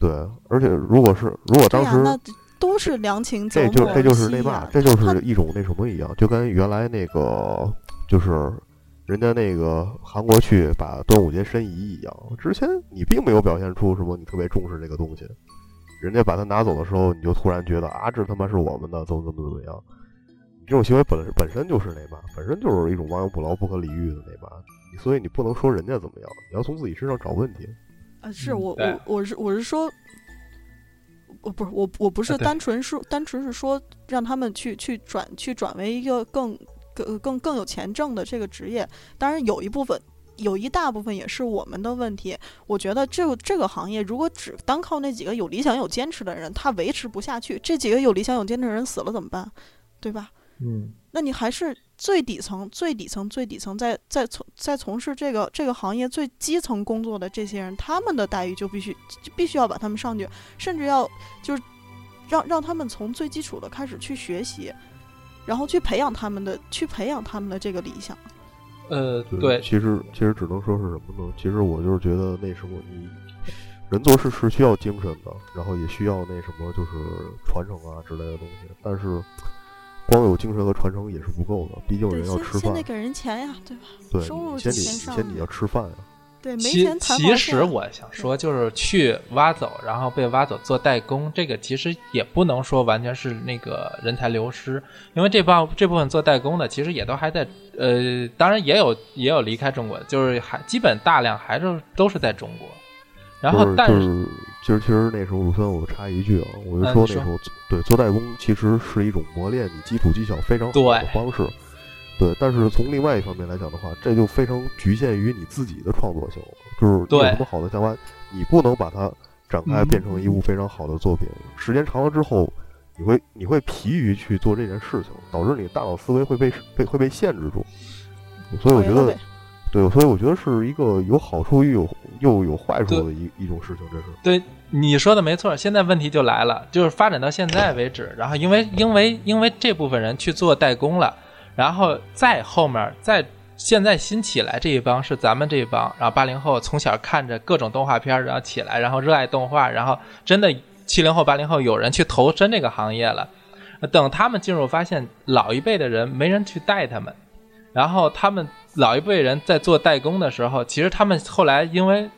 [0.00, 0.10] 对，
[0.48, 2.16] 而且如果是如果、当时那
[2.58, 7.70] 都是良禽择木这就这就是栖那嘛，这就是一种那什么一样，就跟原来那个
[8.08, 8.52] 就是
[9.06, 15.26] 人家那个韩国去把端午节申遗一样，之前你并没有表现出什么你特别重视这个东西，
[16.00, 19.82] 人家把它拿走的时候，你就突然觉得啊，这他妈是我们的，怎么怎么怎么样。
[20.68, 24.52] 你这种行为本本身就是那嘛，本身就是一种亡羊补牢、不可理喻的那嘛，
[24.92, 27.66] 你所以你不能说人家怎么样，你要从自己身上找问题。
[28.20, 29.90] 啊，是我我我是我是说，
[31.40, 36.54] 我不是我我不是单纯说单纯是说让他们去去转去转为一个更
[36.94, 39.98] 更更更有钱挣的这个职业，当然有一部分。
[40.36, 42.38] 有一大部分也是我们的问题。
[42.68, 47.58] 我觉得这个这个行业，如果只单靠那几个有理想、有坚持的人，他维持不下去。
[47.60, 49.50] 这几个有理想、有坚持的人死了怎么办？
[49.98, 50.30] 对吧？
[50.60, 58.92] 嗯，那你还是最底层、最底层、最底层，在在从在从事这个这个行业最基层工作的这些人，他们的待遇就必须
[59.22, 61.08] 就必须要把他们上去，甚至要
[61.42, 61.62] 就是
[62.28, 64.72] 让让他们从最基础的开始去学习，
[65.46, 68.16] 然后去培养他们的去培养他们的这个理想。
[68.90, 71.32] 呃，对，其实其实只能说是什么呢？
[71.36, 73.06] 其实我就是觉得那什么，你
[73.90, 76.90] 人做事是需要精神的，然后也需要那什么，就是
[77.46, 78.68] 传承啊之类的东西。
[78.82, 79.22] 但是
[80.08, 83.82] 光有精神和传承也是不够的，毕竟，人要吃饭先先得，给人钱呀，对吧？
[84.10, 85.90] 对，收入你先得先上先你要吃饭呀。
[86.40, 94.82] 对，没钱谈其实我想说，就是去挖走，然后被挖走做代工，这个其实也不能说完全是那个人才流失，
[95.14, 102.68] 因为这帮这部分做代工的，其实也都还在，呃，当然也有也有离开中国的，就是还基本大量还是都是在中国。
[103.40, 104.26] 然后就是，但就是
[104.62, 111.46] 其实其实那时候鲁森，我插一句啊，我就说那时候对做代工其实是一种磨练你基础技巧非常好的方式。
[112.18, 116.48] 对，但是从另外一方面来讲的话，这就非常局限于你自己的创作性了。
[116.80, 117.96] 就是你有什么好的想法，
[118.32, 119.08] 你不能把它
[119.48, 121.28] 展开嗯变成一部非常好的作品。
[121.56, 122.52] 时间长了之后，
[122.96, 127.64] 你会你会疲于去做这件事情，导致你大脑思维会被被会被限制住。
[128.60, 129.16] 所以我觉得
[129.70, 134.04] 对，所以我觉得是一个有好处又有又有坏处的一一种事情，这是。
[134.22, 141.14] 对你说的没错，现在问题就来了，就是发展到现在为止，然后因为因为因为这部分人去做代工了，
[141.54, 143.24] 然后再后面再
[143.56, 150.54] 现在新起来这一帮是咱们这一帮，然后八零后从小看着各种动画片儿，然后起来，然后热爱动画，然后真的
[150.86, 153.28] 七零后八零后有人去投身这个行业了，
[153.92, 157.14] 等他们进入，发现老一辈的人没人去带他们，
[157.72, 162.08] 然后他们老一辈人在做代工的时候，其实他们后来因为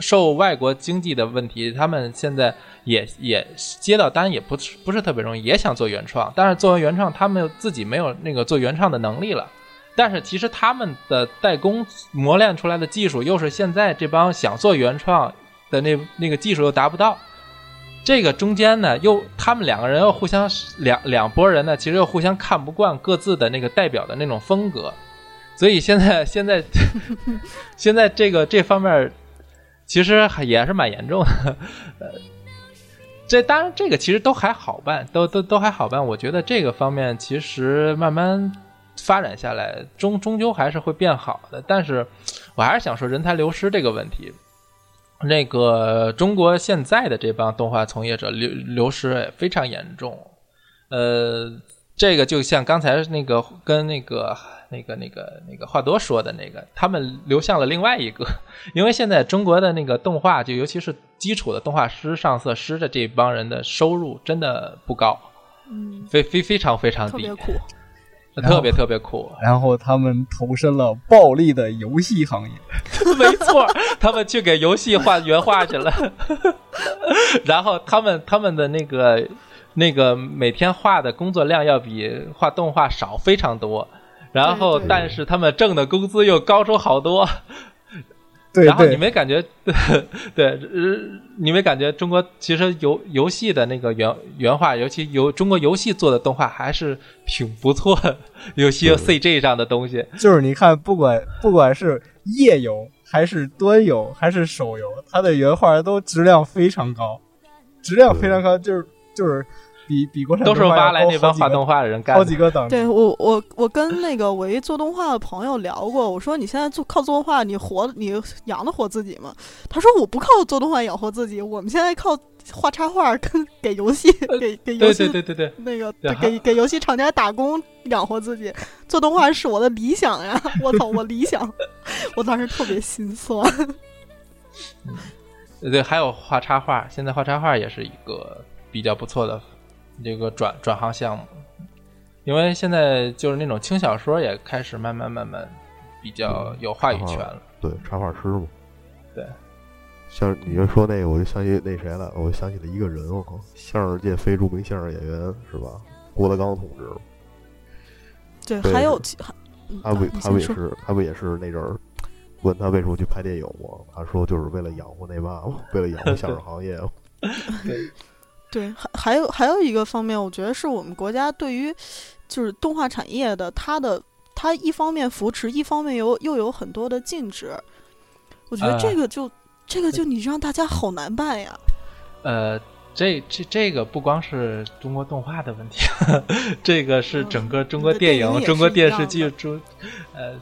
[0.00, 9.48] 受外国经济的问题，他们现在也也接到单也不是不是特别容易，也想做原创，但是作为原创，他们自己没有那个做原创的能力了。
[9.94, 15.32] 但是其实他们的代工磨练出来的技术，又是现在这帮想做原创
[15.70, 17.16] 的那那个技术又达不到。
[18.04, 24.92] 这个中间呢，又他们两个人又互相两两拨人呢，其实又互相看不惯各自的那个代表的那种风格，
[25.56, 26.64] 所以现在 现在
[27.76, 29.12] 现在这个这方面
[29.86, 31.56] 其实还也是蛮严重的。
[32.00, 32.08] 呃，
[33.28, 36.04] 这当然这个其实都还好办，都都都还好办。
[36.04, 38.52] 我觉得这个方面其实慢慢
[38.96, 41.62] 发展下来，终终究还是会变好的。
[41.68, 42.04] 但是
[42.56, 44.32] 我还是想说人才流失这个问题。
[45.24, 50.18] 那个中国现在的这帮动画从业者流流失也非常严重，
[50.90, 51.52] 呃，
[51.96, 54.36] 这个就像刚才那个跟那个
[54.70, 58.26] 那个那个那个话多说的那个，他们流向了另外一个，
[58.74, 65.18] 因为现在中国的那个动画，就尤其是基础的动画师、上色师的这帮人的收入真的不高，
[65.70, 67.52] 嗯，非非非常非常低特别，苦。
[68.40, 69.30] 特别特别酷。
[69.42, 72.54] 然后他们投身了暴力的游戏行业。
[73.18, 73.66] 没错，
[74.00, 75.92] 他们去给游戏画原画去了，
[77.44, 79.28] 然后他们他们的那个
[79.74, 83.86] 那个每天画的工作量要比画动画少非常多，
[84.32, 87.28] 然后但是他们挣的工资又高出好多，
[88.52, 89.42] 对然后你，没感觉
[90.34, 90.98] 对，呃
[91.38, 98.16] 你没感觉中国其实游游戏的那个原原画，尤其游中国游戏做的动画还是挺不错的，
[98.54, 102.02] 有些 CG 上的东西，就是你看，不管不管是
[102.36, 107.18] 页游还是端游还是手游，它的原画都质量非常高，
[107.82, 108.86] 质量非常高，就是
[109.16, 109.44] 就是
[109.86, 112.36] 比比国产都是动画要挖来那帮画动画的人干的好几。
[112.36, 112.68] 个档。
[112.68, 119.34] 对我我我跟那个我一做动画的朋友聊过，我说你现在做靠做动画，你活你养得活自己吗？
[119.68, 122.18] 他说我不靠做动画养活自己，我们现在靠
[122.52, 128.52] 画插画跟给游戏给给游对戏对对对对，那个对给给游戏厂家打工养活自己，
[128.88, 130.40] 做动画是我的理想呀！
[130.62, 131.52] 我操，我理想，
[132.16, 133.46] 我当时特别心酸。
[135.60, 139.40] 对，还有画插画，现在画插画也是一个比较不错的
[140.02, 141.24] 这个转转行项目，
[142.24, 145.48] 因为现在就是那种轻小说也开始慢慢慢慢
[146.02, 147.42] 比较有话语权了。
[147.60, 148.46] 对，插画师嘛。
[149.14, 149.26] 对，
[150.08, 155.68] 像你就说那个，我就想起那谁了，我就想起了一个人，我靠，相声界非著名相声演员是吧？
[156.14, 156.88] 郭德纲同志，
[158.46, 159.32] 对，对还有其还
[159.68, 161.78] 嗯他不他不也是他不也是那阵儿
[162.42, 163.78] 问他为什么去拍电影吗？
[163.94, 166.76] 他说就是为了养活那爸，为了养活相声行业。
[167.64, 167.90] 对，
[168.76, 171.74] 还还有还有一个方面，我觉得是我们国家对于
[172.28, 174.02] 就是动画产业的它的
[174.34, 177.52] 它一方面扶持，一方面有又有很多的禁止。
[178.48, 179.30] 我觉得这啊个就、
[179.66, 181.58] 这个就你让大家好难办呀。
[182.22, 182.60] 呃，
[182.94, 185.86] 这这这个不光是中国动画的问题，
[186.62, 189.58] 这个是整个中国嗯电影、电影中国电视剧、中
[190.12, 190.38] 呃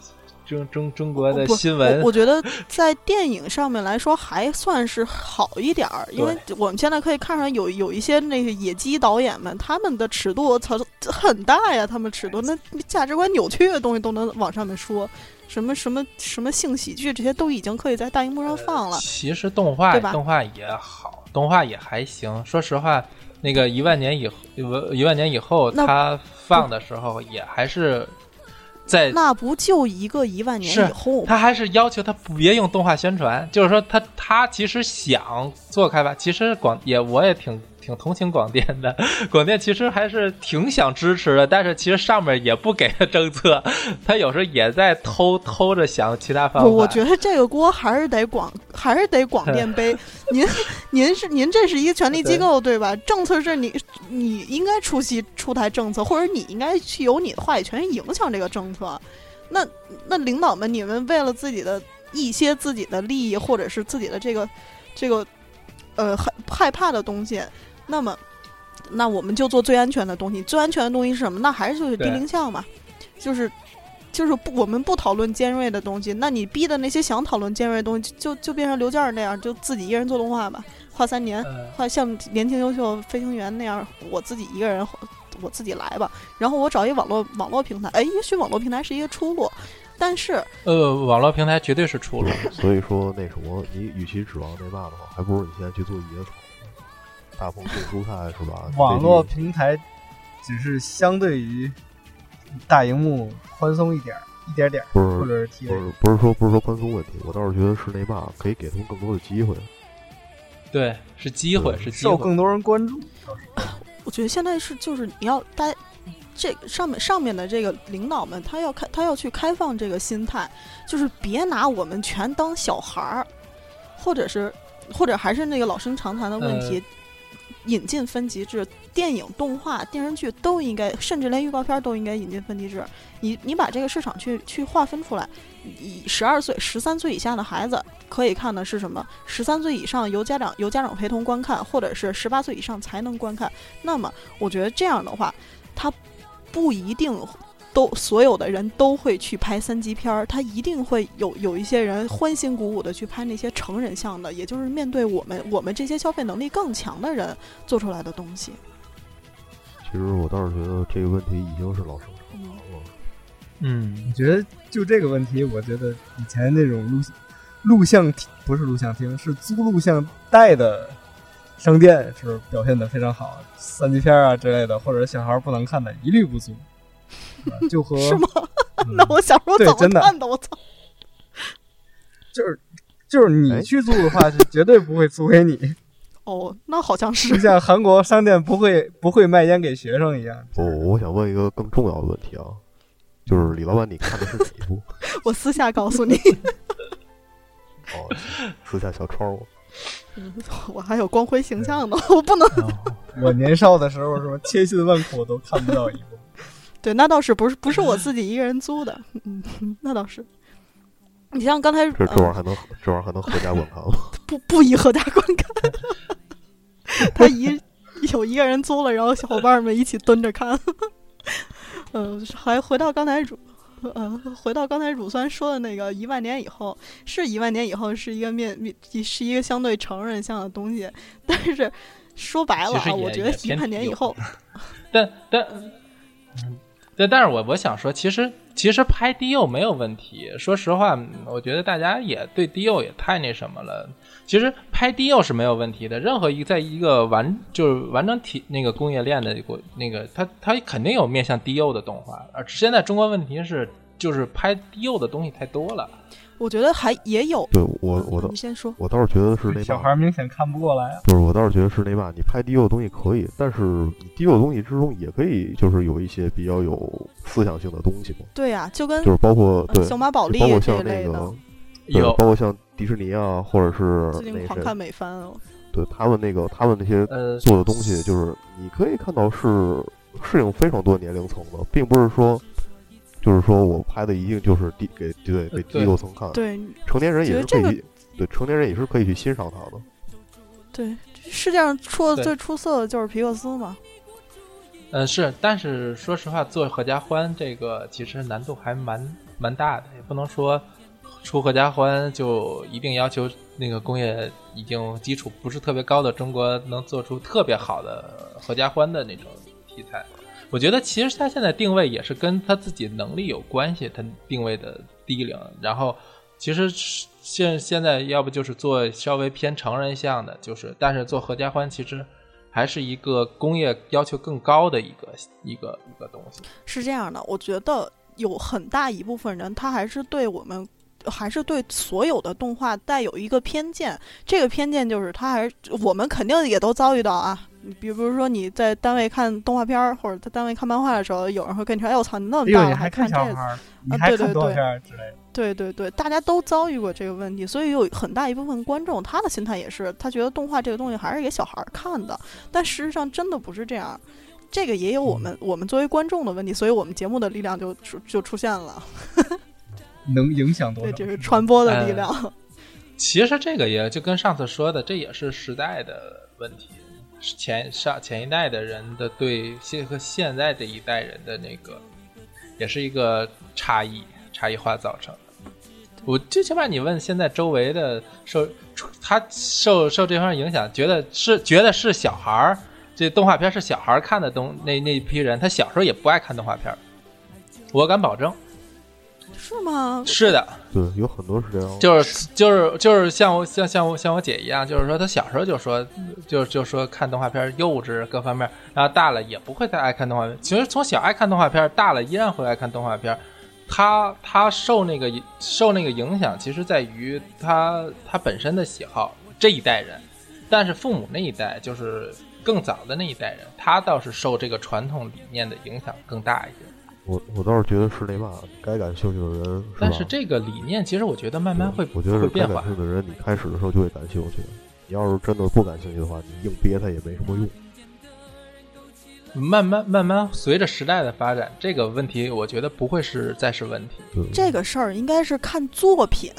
[0.51, 15.09] 中中中国的新闻我，我觉得在电影上面来说还算是好一点儿，因为我们现在可以看上有有一些那个野鸡导演们，他们的尺度操很大呀，他们尺度那价值观扭曲的东西都能往上面说，
[15.49, 18.99] 什么什么什么性喜剧这些都已经可以在大荧幕上放了。
[18.99, 22.45] 其实动画动画也好，动画也还行。
[22.45, 23.05] 说实话，
[23.41, 24.35] 那个一万年以后，
[24.93, 28.07] 一万年以后，那它放的时候也还是
[28.91, 31.25] 在，那不就一个一万年以后？
[31.25, 37.61] 他还是要求他别用动画宣传，就是说他他其实想做开发，其实广也我也挺。
[37.91, 38.97] 挺同情广电的，
[39.31, 43.63] 广电其实还是挺想支持的，但是其实上面也不给他政策，
[44.07, 46.69] 他有时候也在偷偷着想其他方法。
[46.69, 49.97] 我我觉得这个锅还是得广，还是得广电背。
[50.33, 50.47] 您
[50.91, 52.95] 您是您这是一个权力机构对吧？
[52.97, 53.75] 政策是你
[54.09, 59.01] 你应该出席出台政策，或者你应该去有你的话语权影响这个政策。
[59.49, 59.67] 那
[60.07, 64.49] 那领导们，你们为了自己的一些自己的利益，或者是自己的这个
[64.95, 65.27] 这个
[65.97, 67.43] 呃害害怕的东西，
[67.91, 68.17] 那么
[68.91, 70.43] 那我们就做最安全的东西。
[70.45, 71.39] 最安全的东西是什么？
[71.41, 72.65] 那还是就是低龄项嘛，
[73.19, 73.51] 就是
[74.13, 84.87] 就是不，我们不讨论尖锐的东西，那你逼的那些想讨论尖锐的东西，就就就变成刘健儿那样，就自己一个人做动画吧，画三年，呃画像年轻优秀飞行员那样，我自己一个人，
[85.41, 86.11] 我自己来吧。
[86.39, 89.51] 然后我找一网络网络平台，哎，也许网络平台是一个出路，
[89.97, 92.29] 但是呃，网络平台绝对是出路。
[92.51, 96.31] 所以说那什么，你与其指望那嘛的话，还不如你现在去做野草，
[97.41, 98.71] 大棚种蔬菜是吧？
[98.77, 99.75] 网络平台
[100.43, 101.73] 只是相对于
[102.69, 109.57] 大荧幕宽松一点儿，一点点儿，是者是不是不是说不是说宽松问题，我倒是觉得是那嘛可以给他们更多的机会。
[110.71, 112.13] 对，是机会，是机会。
[112.13, 113.01] 受更多人关注。
[114.05, 115.79] 我觉得现在是就是你要大家
[116.35, 120.51] 这个上面上面的这个领导们，他要开他要去开放这个心态，
[120.89, 123.27] 就是别拿我们全当小孩儿，
[123.99, 124.53] 或者是
[124.93, 126.83] 或者还是那个老生常谈的问题，
[127.67, 132.85] 引进分级制，电影、动画、电视剧都应该，甚至连预告片都应该引进分级制。
[133.21, 135.29] 你你把这个市场去去划分出来，
[135.79, 139.07] 以十二岁、十三岁以下的孩子可以看的是什么？
[139.27, 143.51] 十三岁以上由家长由家长陪同观看，或者是十八岁以上才能观看。
[143.83, 145.35] 那么，我觉得这样的话，
[145.75, 145.93] 他
[146.51, 147.13] 不一定
[147.73, 158.53] 都所有的人都会去拍三级片儿，他一定会有有一些人欢欣鼓舞的去拍那些成人向的，也就是面对我们我们这些消费能力更强的人做出来的东西。
[159.91, 162.83] 其实我倒是觉得这个问题已经是老生常谈了。
[163.61, 167.01] 嗯我，觉得就这个问题，我觉得以前那种录
[167.63, 170.89] 录像厅不是录像厅，是租录像带的
[171.59, 176.55] 商店是表现的非常好，三级片啊之类的，或者小孩不能看的，一律不租。
[177.47, 178.29] 啊就和是吗？
[178.87, 180.27] 嗯 那我小时候怎么对真的看的？
[180.27, 180.49] 我操！
[182.33, 182.59] 就是
[183.09, 185.59] 就是你哎去租的话，是绝对不会租给你，
[186.25, 190.37] 哦，那好像就是像韩国商店不会不会卖烟给学生一样。
[190.57, 192.45] 我我想问一个更重要的问题啊，
[193.27, 194.81] 就是李老板，你看的是哪一部？
[195.25, 196.15] 我私下告诉你，
[197.95, 198.07] 哦，
[198.65, 199.47] 私下小抄我。
[200.17, 200.33] 嗯
[200.75, 202.49] 我还有光辉形象呢，我不能。
[203.23, 206.19] 我年少的时候，什么千辛万苦都看不到一部。
[206.83, 209.43] 对，那倒是不是不是我自己一个人租的，嗯，
[209.81, 210.25] 那倒是。
[211.33, 213.93] 你像刚才这这玩意儿呃还能这玩意儿还能合家观看吗？
[214.27, 215.73] 不不宜合家观看，
[217.15, 217.61] 他一
[218.13, 220.59] 有一个人租了，然后小伙伴们一起蹲着看。
[221.93, 223.39] 嗯，还回到刚才乳，
[223.95, 228.75] 呃，回到刚才乳酸说的那个一万年以后，是一万年以后是一个面面
[229.05, 230.91] 是一个相对成人向的东西，
[231.27, 231.71] 但是
[232.17, 234.17] 说白了啊，我觉得一万年以有后，
[234.91, 235.47] 但但，
[236.45, 236.59] 嗯，
[237.01, 240.31] 对，但是我我想说，其实其实拍低幼没有问题。
[240.39, 243.89] 说实话，我觉得大家也对低幼也太那什么了。
[244.27, 252.23] 其实拍低幼是没有问题的，任何一个在一个完就是完整体那个工业链的国那个，它它肯定有面向低幼的动画。
[252.35, 255.89] 而现在中国问题是，就是拍低幼的东西太多了。
[256.41, 257.47] 我觉得还也有。
[257.53, 261.01] 对我我倒你先说，我倒是觉得是那小嘛孩明显看不过来啊。
[261.05, 266.91] 不是，我倒是觉得是那嘛，你拍低幼的东西可以，但是你低幼的东西之中也可以，就是有一些比较有
[267.27, 271.31] 思想性的东西嘛，对呀、就跟就是包括对，呃小马宝莉包括像那个，
[271.87, 275.35] 对，有包括像迪士尼啊，或者是最近狂看美番哦。
[275.73, 279.85] 对他们那个他们那些呃，做的东西，就是你可以看到是
[280.23, 282.41] 适应非常多年龄层的，并不是说。
[283.23, 287.85] 就是说我拍的一定就是低给对给低对幼层看，对成年人也是可以，
[288.17, 289.83] 对成年人也是可以去欣赏他的。
[290.73, 290.97] 对，
[291.31, 293.77] 世界上出的最出色的就是皮克斯嘛。
[294.93, 300.61] 嗯，是，但是说实话，做合家欢这个其实难度还蛮蛮大的，也不能说
[301.23, 309.27] 出合家欢就一定要求那个工业已经基础不是特别高的中国能做出特别好的合家欢的那种
[309.69, 310.05] 题材。
[310.51, 315.97] 我觉得其实他现在定位也是跟他自己能力有关系，他定位的低龄，然后
[316.39, 316.69] 其实
[317.23, 322.05] 现现在要不就是做稍微偏成人向的，就是但是做合家欢其实
[322.51, 325.09] 还是一个工业要求更高的一个
[325.45, 326.41] 一个一个东西。
[326.67, 330.69] 是这样的，我觉得有很大一部分人，他还是对我们，
[331.07, 333.97] 还是对所有的动画带有一个偏见。
[334.27, 337.47] 这个偏见就是，他还是我们肯定也都遭遇到啊。
[337.63, 345.15] 你比如说你在单位看动画片儿，或者在单位看漫画的时候，有人会跟你说：“哎，我操，你那么大了还看这个？”小孩儿，你啊还看动画对对对片儿之类的。
[345.33, 352.19] 对对对，大家都遭遇过这个问题，所以有很大一部分观众他的心态也是，他觉得动画这个东西还是给小孩儿看的，
[352.51, 354.01] 但事实上真的不是这样。
[354.51, 358.83] 这个也有我们我们作为观众的问题，所以我们节目的力量就出就出现了。
[360.13, 360.97] 能影响多对，少？
[360.97, 362.33] 这是传播的力哎量。
[362.97, 366.71] 其实这个也就跟上次说的，这也是时代的问题。
[367.21, 371.81] 前上前一代的人的对现和现在这一代人的那个，
[372.59, 374.03] 也是一个差异
[374.33, 375.51] 差异化造成的。
[376.07, 378.49] 我最起码你问现在周围的受
[379.03, 382.59] 他受受这方面影响，觉得是觉得是小孩儿，
[382.97, 386.79] 这动画片是小孩儿看的东那那批人，他小时候也不爱看动画片儿。
[387.73, 388.35] 我敢保证，
[389.37, 390.03] 是吗？
[390.07, 391.79] 是的，对，有很多是这样。
[391.79, 395.87] 就是就是就是像我像像我像我姐一样，就是说她小时候就说
[396.27, 400.37] 就就说看动画片幼稚各方面，然后大了也不会再爱看动画片。
[400.41, 403.19] 其实从小爱看动画片，大了依然会爱看动画片。
[403.73, 405.09] 他他受那个
[405.39, 410.01] 受那个影响，其实在于他他本身的喜好这一代人，
[410.49, 412.13] 但是父母那一代就是
[412.43, 416.70] 更早的那一代人，他倒是受这个传统理念的影响更大一点。
[417.11, 418.31] 我我倒是觉得是那嘛，
[418.63, 422.61] 该感兴趣的人，是但是这个理念，其实我觉得慢慢会我觉得是该会变化。
[422.61, 424.37] 感兴趣的人，你开始的时候就会感兴趣。
[424.87, 427.49] 你要是真的不感兴趣的话，你硬憋他也没什么用。
[429.35, 433.97] 慢慢慢慢随着时代的发展，这个问题我觉得不会是再是问题。
[434.33, 436.33] 这个事儿应该是看作品。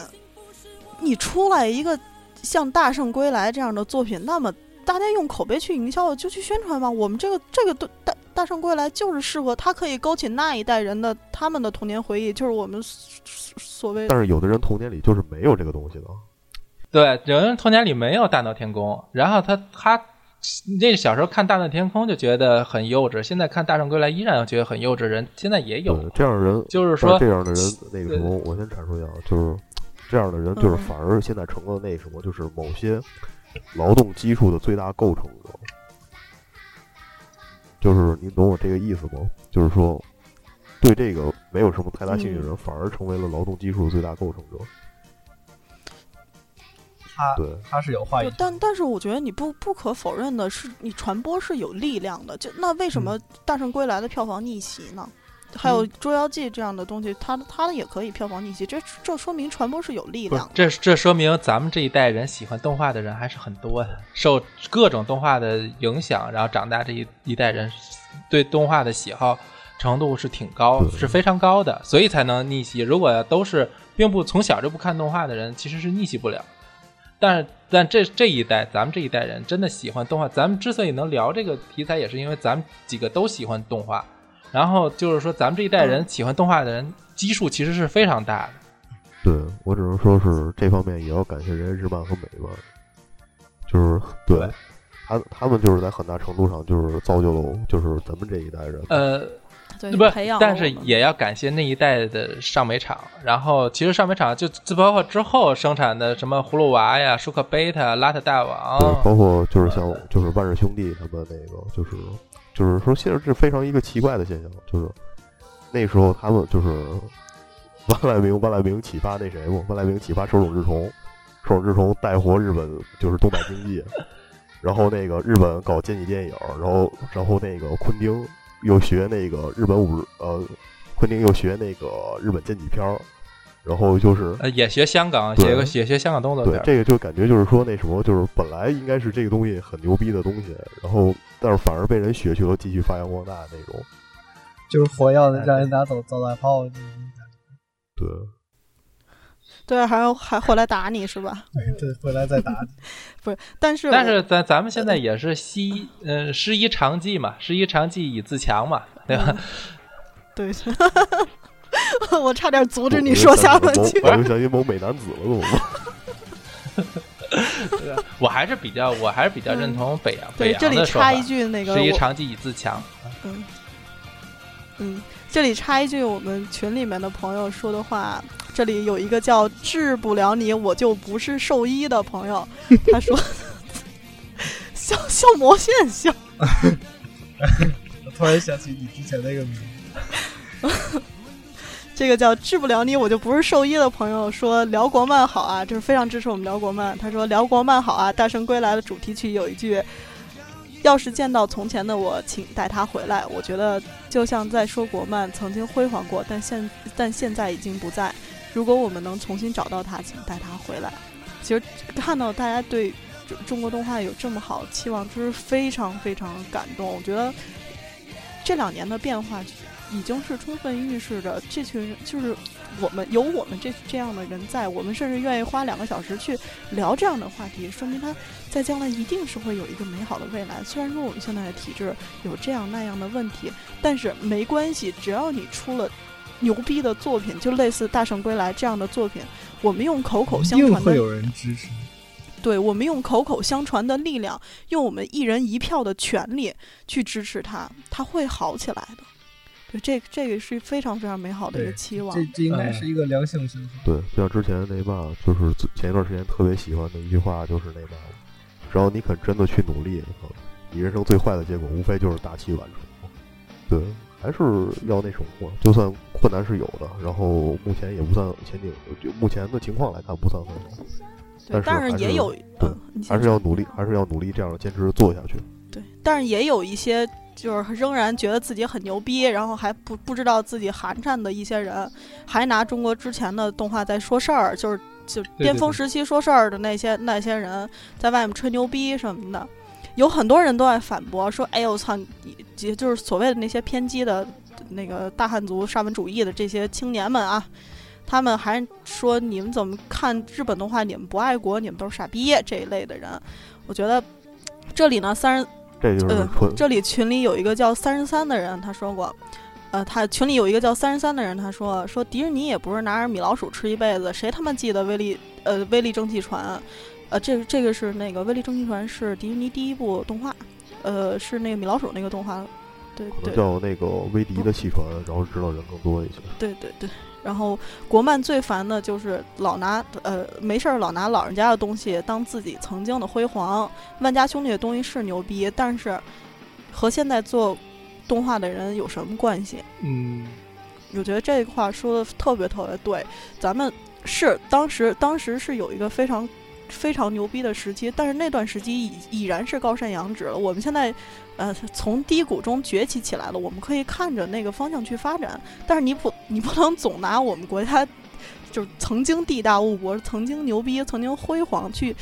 [1.01, 1.99] 你出来一个
[2.41, 4.53] 像《大圣归来》这样的作品，那么
[4.85, 6.89] 大家用口碑去营销，就去宣传吧。
[6.89, 13.21] 我们这个这个都大《大圣归来》就是适合，它可以勾起那一代人的他们的童年回忆，就是我们所
[13.57, 16.05] 所谓但是有的人童年里就是没有这个东西的。
[16.91, 20.01] 对，有的人童年里没有大闹天宫，然后他他
[20.79, 25.97] 那小时候看大闹天宫就觉得很幼稚，现在看大圣归来依然觉得很幼稚，人现在也有，。
[26.15, 27.63] 这样的人，就是说这样的人，
[27.93, 29.55] 那个什么，我先阐述一下，就是
[30.09, 32.99] 这样的人，就是嗯反而现在成了那什么，就是某些
[33.75, 35.49] 劳动基数的最大构成者。
[37.79, 39.27] 就是你懂我这个意思吗？
[39.49, 39.99] 就是说，
[40.79, 44.57] 对这个没有什么太大兴趣的人，反而成为了劳动基数的最大构成者。
[47.15, 52.37] 他对，他是有话语权，但但是我觉得你不不可否认的是，你传播是有力量的。
[52.37, 55.09] 就那为什么《大圣归来》的票房逆袭呢？
[55.55, 60.51] 还有《捉妖记》这样的东西，它它也可以票房逆袭，这这说明传播是有力量的。
[60.53, 67.71] 这这说明咱们这一代人喜欢动画的人还是很多的，受各种动画的影响，然后长大这一一代人
[68.29, 69.37] 对动画的喜好
[69.79, 72.81] 程度是挺高，是非常高的，所以才能逆袭。
[72.81, 76.43] 如果都是并不从小就不看动画的人，其实是逆袭不了。
[77.19, 80.27] 但是，但这这一代，咱们这一代人真的喜欢动画。
[80.27, 84.03] 咱们之所以能聊这个题材，也是因为咱们几个都喜欢动画。
[84.51, 88.53] 然后就是说，咱们这一代人喜欢动画的人基数其实是非常大的。
[89.23, 89.33] 对
[89.63, 92.49] 我只能说是这方面也要感谢人家日漫和美漫，
[93.71, 94.49] 就是对对
[95.05, 99.19] 他他们就是在很大程度上就是造就了就是咱们这一代人，呃，
[99.79, 102.97] 对，不培养，但是也要感谢那一代的上美厂。
[103.23, 111.91] 然后其实上美厂就就包括之后生产的什么葫芦娃呀、舒克贝塔、邋遢大王，对，包括就是像就是万氏兄弟他们那个就是
[112.61, 114.87] 就是说现在是非常一个奇怪的现象，就是
[115.71, 116.67] 那时候他们就是
[117.89, 120.87] 万籁鸣万籁鸣启发那谁嘛，万籁鸣启发手冢治虫，
[121.43, 123.83] 手冢治虫带活日本就是东北经济，
[124.61, 128.23] 然后那个日本搞简体电影，然后然后那个昆汀
[128.61, 130.39] 又学那个日本武呃，
[130.93, 131.87] 昆汀又学那个
[132.21, 133.01] 日本简体片儿，
[133.63, 136.61] 然后就是呃，也学香港，对学个也学香港动作片，。
[136.63, 143.81] 对这个就感觉就是说那什么，就是本来应该是这个东西很牛逼的东西，然后但是反而被人学去了，继续发扬光大那种。
[144.69, 148.07] 就是火药让人拿走造大炮，对，
[149.65, 151.43] 对，还要还回来打你是吧？
[151.77, 153.35] 对，回来再打你。
[153.59, 159.35] 但是但是咱咱们现在也是西呃师夷长技嘛，师夷长技以自强嘛，对吧？
[160.33, 160.51] 对，
[162.21, 163.99] 我差点阻止你说下半句。
[164.01, 165.61] 我就想起某美男子了，怎么办？
[168.19, 172.81] 我还是比较我还是比较认同北洋北对，洋这里的说法插一，句，那个我师夷长技以自强。
[173.23, 173.43] 嗯
[174.79, 182.45] 嗯，这里插一句，我们群里面的朋友说的话，这里有一个叫“治不了你，我就不是兽医”的朋友，
[182.91, 183.17] 他说
[184.73, 186.13] 消消磨现象。
[188.05, 189.61] 我突然想起你之前那个名字，
[191.95, 196.97] 这个叫“治不了你，我就不是兽医”的朋友说辽国漫好啊，就是非常支持我们辽国漫。
[196.97, 199.81] 他说辽国漫好啊，《大圣归来》的主题曲有一句。
[200.83, 203.23] 要是见到从前的我，请带他回来。
[203.27, 203.79] 我觉得
[204.09, 206.67] 就像在说国漫曾经辉煌过，但现
[206.97, 208.11] 但现在已经不在。
[208.51, 210.91] 如果我们能重新找到他，请带他回来。
[211.43, 211.61] 其实
[211.95, 212.91] 看到大家对
[213.27, 216.87] 中中国动画有这么好期望，就是非常非常感动。
[216.87, 217.31] 我觉得
[218.43, 219.43] 这两年的变化
[219.91, 222.35] 已经是充分预示着这群人就是
[222.79, 226.37] 我们有我们这这样的人在，我们甚至愿意花两个小时去
[226.71, 228.15] 聊这样的话题，说明他
[228.49, 230.63] 在将来一定是会有一个美好的未来。
[230.63, 235.89] 虽然说我们现在的体制有这样那样的问题，但是没关系，只要你出了
[236.39, 239.21] 牛逼的作品，就类似《大圣归来》这样的作品，
[239.61, 241.67] 我们用口口相传的会有人支持。
[242.41, 246.51] 对我们用口口相传的力量，用我们一人一票的权利
[246.87, 249.03] 去支持他，他会好起来的。
[249.71, 252.15] 对，这这个是非常非常美好的一个期望。
[252.15, 253.69] 这这应该是一个良性循环。
[253.85, 255.39] 对，就像之前那嘛，就是
[255.75, 257.97] 前一段时间特别喜欢的一句话，就是那嘛，
[258.71, 260.27] 只要你肯真的去努力，啊
[260.71, 263.09] 你人生最坏的结果无非就是大器晚成。
[263.69, 263.79] 对，
[264.21, 264.37] 还是
[264.87, 270.83] 要那什么嘛，就算困难是有的，然后目前也不算前景，就目前的情况来看不算很好，
[271.47, 272.69] 对，但是也有，对
[273.07, 275.35] 还是要努力，还是要努力这样坚持做下去。
[275.71, 277.07] 对，但是也有一些
[277.41, 281.91] 就是仍然觉得自己很牛逼，然后还不不知道自己寒碜的一些人，
[282.27, 287.67] 还拿中国之前的动画在说事儿，就是就巅峰时期说事儿的那些那些人，
[287.97, 289.47] 在外面吹牛逼什么的，
[289.95, 292.07] 有很多人都在反驳说：“哎呦我操，你
[292.59, 294.27] 也就是所谓的那些偏激的
[294.69, 297.43] 那个大汉族沙文主义的这些青年们啊。”
[298.05, 300.83] 他们还说你们怎么看日本动画？
[300.83, 303.09] 你们不爱国，你们都是傻逼这一类的人。
[303.67, 304.03] 我觉得
[304.75, 305.47] 这里呢，三十
[305.81, 309.15] 这就是呃，这里群里有一个叫三十三的人，他说过，
[309.71, 316.61] 呃，他群里有一个叫三十三的人，他说说迪士尼也不是拿着米老鼠吃一辈子，谁他妈记得威力呃威力蒸汽船？
[317.09, 320.35] 呃，这个这个是那个威力蒸汽船是迪士尼第一部动画，
[320.83, 322.45] 呃，是那个米老鼠那个动画，
[322.95, 326.15] 对可能对叫那个威迪的汽船，然后知道人更多一些。
[326.39, 326.89] 对对对。
[327.23, 327.57] 然后
[327.87, 333.69] 国漫最烦的就是老拿呃没事儿老拿老人家的东西当自己曾经的辉煌。
[333.99, 335.99] 万家兄弟的东西是牛逼，但是
[336.71, 337.57] 和现在做
[338.07, 339.57] 动画的人有什么关系？
[339.81, 340.27] 嗯，
[340.95, 343.05] 我觉得这个话说的特别特别对。
[343.39, 343.71] 咱们
[344.03, 346.27] 是当时当时是有一个非常
[346.71, 350.37] 非常牛逼的时期，但是那段时期已已然是高山仰止了。
[350.37, 350.93] 我们现在
[351.37, 355.39] 呃从低谷中崛起起来了，我们可以看着那个方向去发展。
[355.67, 357.85] 但是你不你不能总拿我们国家
[358.51, 361.95] 就是曾经地大物博、曾经牛逼、曾经辉煌去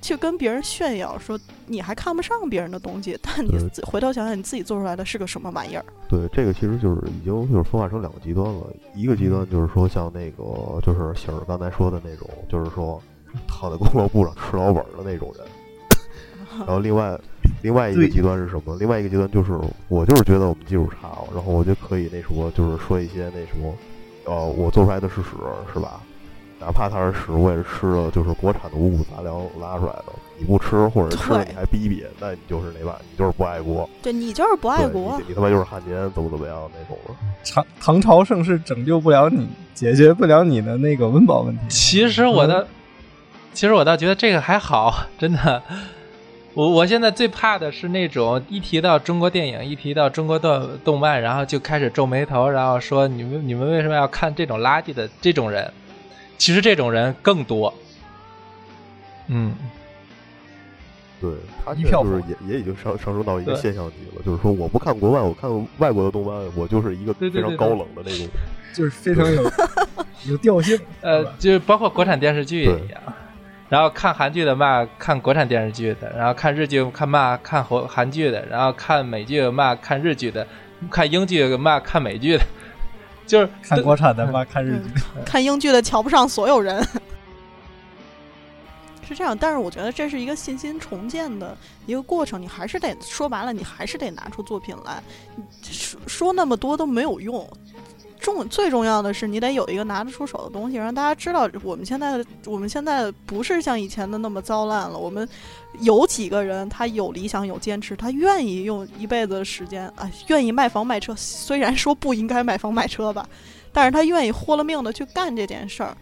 [0.00, 5.84] 去跟别人炫耀说你还看不上别人的东西，但你回头想想你自己做出来的是个什么玩意儿？
[6.08, 8.66] 对，这个其实就是已经就是分化成两个极端了。
[8.94, 13.00] 一个极端就是说像那个就是喜儿刚才说的那种，就是说
[13.46, 15.46] 躺在工作簿上吃老本儿的那种人。
[16.58, 17.18] 然后另外
[17.62, 18.76] 另外一个极端是什么？
[18.78, 19.58] 另外一个极端就是
[19.88, 23.74] 我就是觉得我们技术差，然后我就可以那什么，就是说一些那什么，
[24.24, 25.28] 呃，我做出来的是屎，
[25.72, 26.00] 是吧？
[26.60, 30.12] 哪怕它是屎，我也是吃了就是国产的五谷杂粮拉出来的。
[30.38, 33.88] 你不吃或者吃了你还逼逼，那你就是那把，你就是不爱国。
[34.02, 37.14] 对你就是不爱国你，你他妈就是汉奸，怎么怎么样那种的。
[37.52, 41.62] 唐唐朝盛世拯救不了你，解决不了你的那个温饱问题。
[41.68, 42.64] 其实我倒，
[43.52, 45.62] 其实我倒觉得这个还好， 真的。
[46.54, 55.72] 我我现在最怕的是那种一提到中国电影，一提到中国动动漫，然后就开始皱眉头，然后说你们你们为什么要看这种垃圾的这种人？
[56.36, 57.72] 其实这种人更多。
[59.28, 59.54] 嗯，
[61.22, 61.30] 对
[61.64, 68.26] 他一票就是也也已经上上升到一个现象级了，就是说我不看国外，我看外国的动漫，我就是一个非常高冷的那种。
[68.74, 69.50] 就是非常有
[70.28, 70.78] 有调性。
[71.00, 73.00] 呃，就包括国产电视剧也一样。
[73.72, 80.46] 然后看韩剧的骂看国产电视剧的，然后看日剧看骂看韩韩剧的，然后看美剧骂看日剧的，
[80.90, 82.44] 看英剧骂看美剧的，
[83.26, 85.22] 就是看国产的骂，看日剧的。
[85.24, 86.86] 看英剧的 瞧不上所有人，
[89.08, 89.34] 是这样。
[89.34, 91.56] 但是我觉得这是一个信心重建的
[91.86, 95.02] 一个过程，你还是得说白了，你还是得拿出作品来。
[95.62, 97.48] 说说那么多都没有用。
[98.22, 104.96] 重最重要的是，你得有一个拿得出手的东西，让大家知道我们现在的我们现在不是像以前的那么糟烂了。
[104.96, 105.28] 我们
[105.80, 111.14] 有几个人，他有理想、有坚持，他愿意用一辈子的时间啊，愿意卖房卖车。
[111.16, 113.28] 虽然说不应该卖房卖车吧，
[113.72, 115.96] 但是他愿意豁了命的去干这件事儿，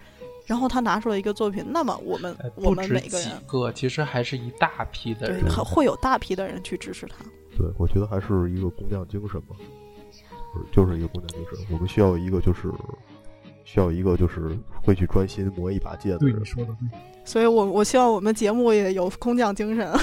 [0.47, 5.49] 然后他拿出了一个作品，那么我们呃我们每个人个，其实还是一大批的人。
[5.49, 7.25] 很会有大批的人去支持他。
[7.57, 9.55] 对，我觉得还是一个工匠精神吧，
[10.55, 11.67] 就是就是一个工匠精神。
[11.71, 12.73] 我们需要一个就是
[13.65, 16.45] 需要一个就是会去专心磨一把剑的对，人你。
[16.45, 16.89] 说的对。
[17.25, 19.91] 所以我我希望我们节目也有工匠精神。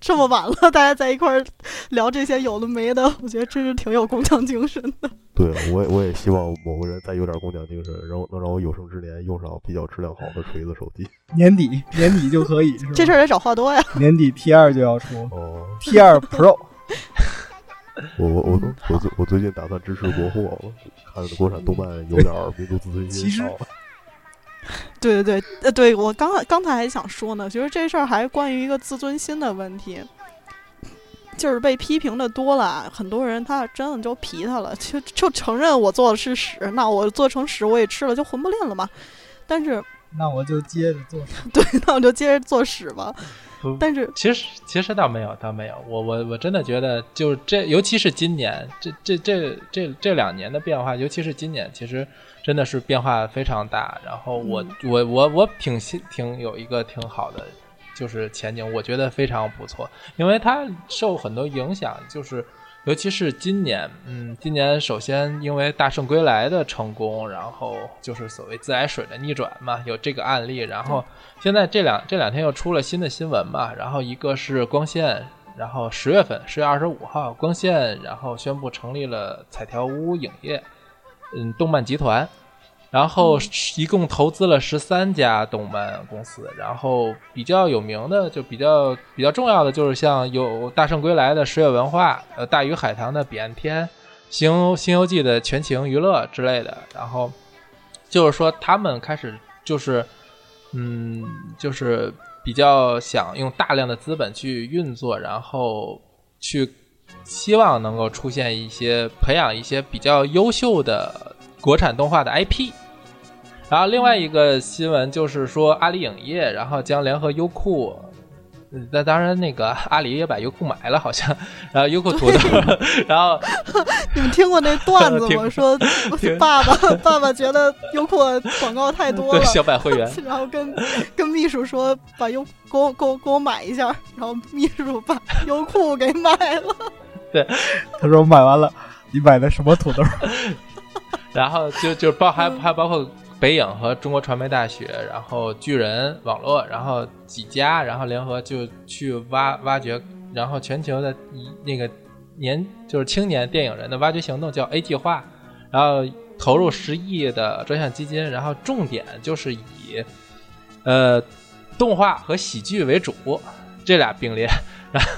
[0.00, 1.42] 这么晚了，大家在一块儿
[1.88, 5.10] 聊这些有的没的，我觉得真是挺有工匠精神的。
[5.34, 11.08] 对，我也我也希望某个人再有点工匠精神，然后能让我有生之年用上比较质量好的锤子手机。
[11.34, 13.82] 年底年底就可以，是吧这事儿得找话多呀。
[13.98, 16.54] 年底 T 二就要出哦，T 二 Pro，
[18.18, 20.72] 我我我都我最我最近打算支持国货了，
[21.14, 23.44] 看国产动漫有点儿民族自尊心。
[24.98, 30.00] 对对对，呃，对我刚刚才还想说呢，其实这事儿还关于一个自尊心的问题，
[31.36, 38.88] 就是被批评的多了，很多人他真的就皮他了，就就承认我做的是屎，那我做成屎我也吃了，就混不吝了嘛。
[39.46, 39.84] 但是
[40.16, 41.20] 那我就接着做。
[41.52, 43.20] 对，那我就接着做屎吧不。
[43.80, 45.74] 但是其实其实倒没有，倒没有。
[45.88, 52.06] 我我我真的觉得，就是这，尤其是今年，这这这这这两年的变化，尤其是今年，其实
[52.42, 54.00] 真的是变化非常大。
[54.04, 57.44] 然后我、嗯我我我挺希挺有一个挺好的，
[57.96, 62.44] 就是前景，我觉得非常不错，因为它受很多影响，就是。
[62.84, 71.02] 尤其是今年，嗯，今年首先因为《大圣归来》的成功，然后就是所谓自来水的逆转嘛，有这个案例，然后
[71.40, 75.26] 现在这两这两天又出了新的新闻嘛，然后一个是光线，
[75.56, 80.62] 然后十月份十月二十五号光线，然后宣布成立了彩条屋影业，
[81.34, 82.28] 嗯，动漫集团，
[82.94, 83.36] 然后
[83.76, 93.84] 一共投资了十三家动漫公司，然后比较有名的就比较比较重要的就是像有《大圣归来》的十月文化，呃，大鱼海棠的彼岸天，
[94.30, 97.32] 《新游新游记》的全情娱乐之类的，然后
[98.08, 100.06] 就是说他们开始就是。
[100.76, 101.24] 嗯，
[101.56, 106.02] 就是比较想用大量的资本去运作，然后
[106.40, 106.68] 去
[107.22, 112.72] 希望能够出现一些培养一些比较优秀的国产动画的 IP。
[113.70, 117.94] 然后另外一个新闻就是说，阿里影业然后将联合优酷。
[118.76, 121.28] 嗯那当然，那个阿里也把优酷买了，好像，
[121.70, 122.38] 然后优酷土豆，
[123.06, 123.38] 然后
[124.16, 125.48] 你们听过那段子吗？
[125.48, 125.78] 说
[126.40, 128.16] 爸爸爸爸觉得优酷
[128.58, 130.74] 广告太多对了，小百会员，然后跟
[131.14, 136.74] 跟秘书说把优给我给我给我买一下，然后秘书把优酷给买了。
[137.32, 137.46] 对
[138.00, 138.68] 他说买完了，
[139.12, 140.02] 你买的什么土豆？
[141.32, 143.08] 然后就就包还还包括
[143.44, 150.00] 北影和中国传媒大学，然后巨人网络，然后几家，然后联合就去挖挖掘，
[150.32, 151.86] 然后全球的一那个
[152.38, 155.22] 年就是青年电影人的挖掘行动叫 A 计划，
[155.70, 160.02] 然后投入十亿的专项基金，然后重点就是以
[160.84, 161.22] 呃
[161.76, 163.12] 动画和喜剧为主，
[163.84, 164.48] 这俩并列。
[164.90, 165.10] 然 后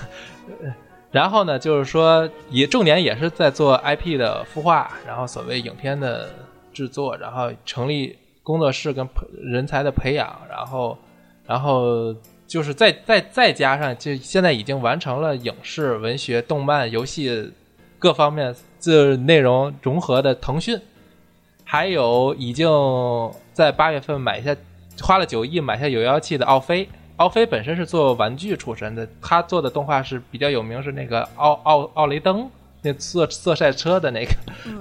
[1.12, 6.29] 然后呢，就是说也重点也是在做 IP 的孵化，然后所谓影片的
[6.77, 9.09] 制作，然后成立工作室跟
[9.43, 10.99] 人才的培养，然后
[11.47, 12.14] 然后
[12.47, 17.51] 就是再再再加上，就现在已经完成了影视、文学、动漫、游戏
[17.99, 20.79] 各方面这内容融合的腾讯，
[21.64, 22.68] 还有已经
[23.55, 24.55] 在八月份买下
[25.01, 26.87] 花了九亿买下有妖气的奥飞。
[27.16, 32.47] 奥飞本身是做玩具出身的，他做的动画是比较有名，是那个奥奥奥雷登
[32.83, 34.33] 那色色赛车的 那个、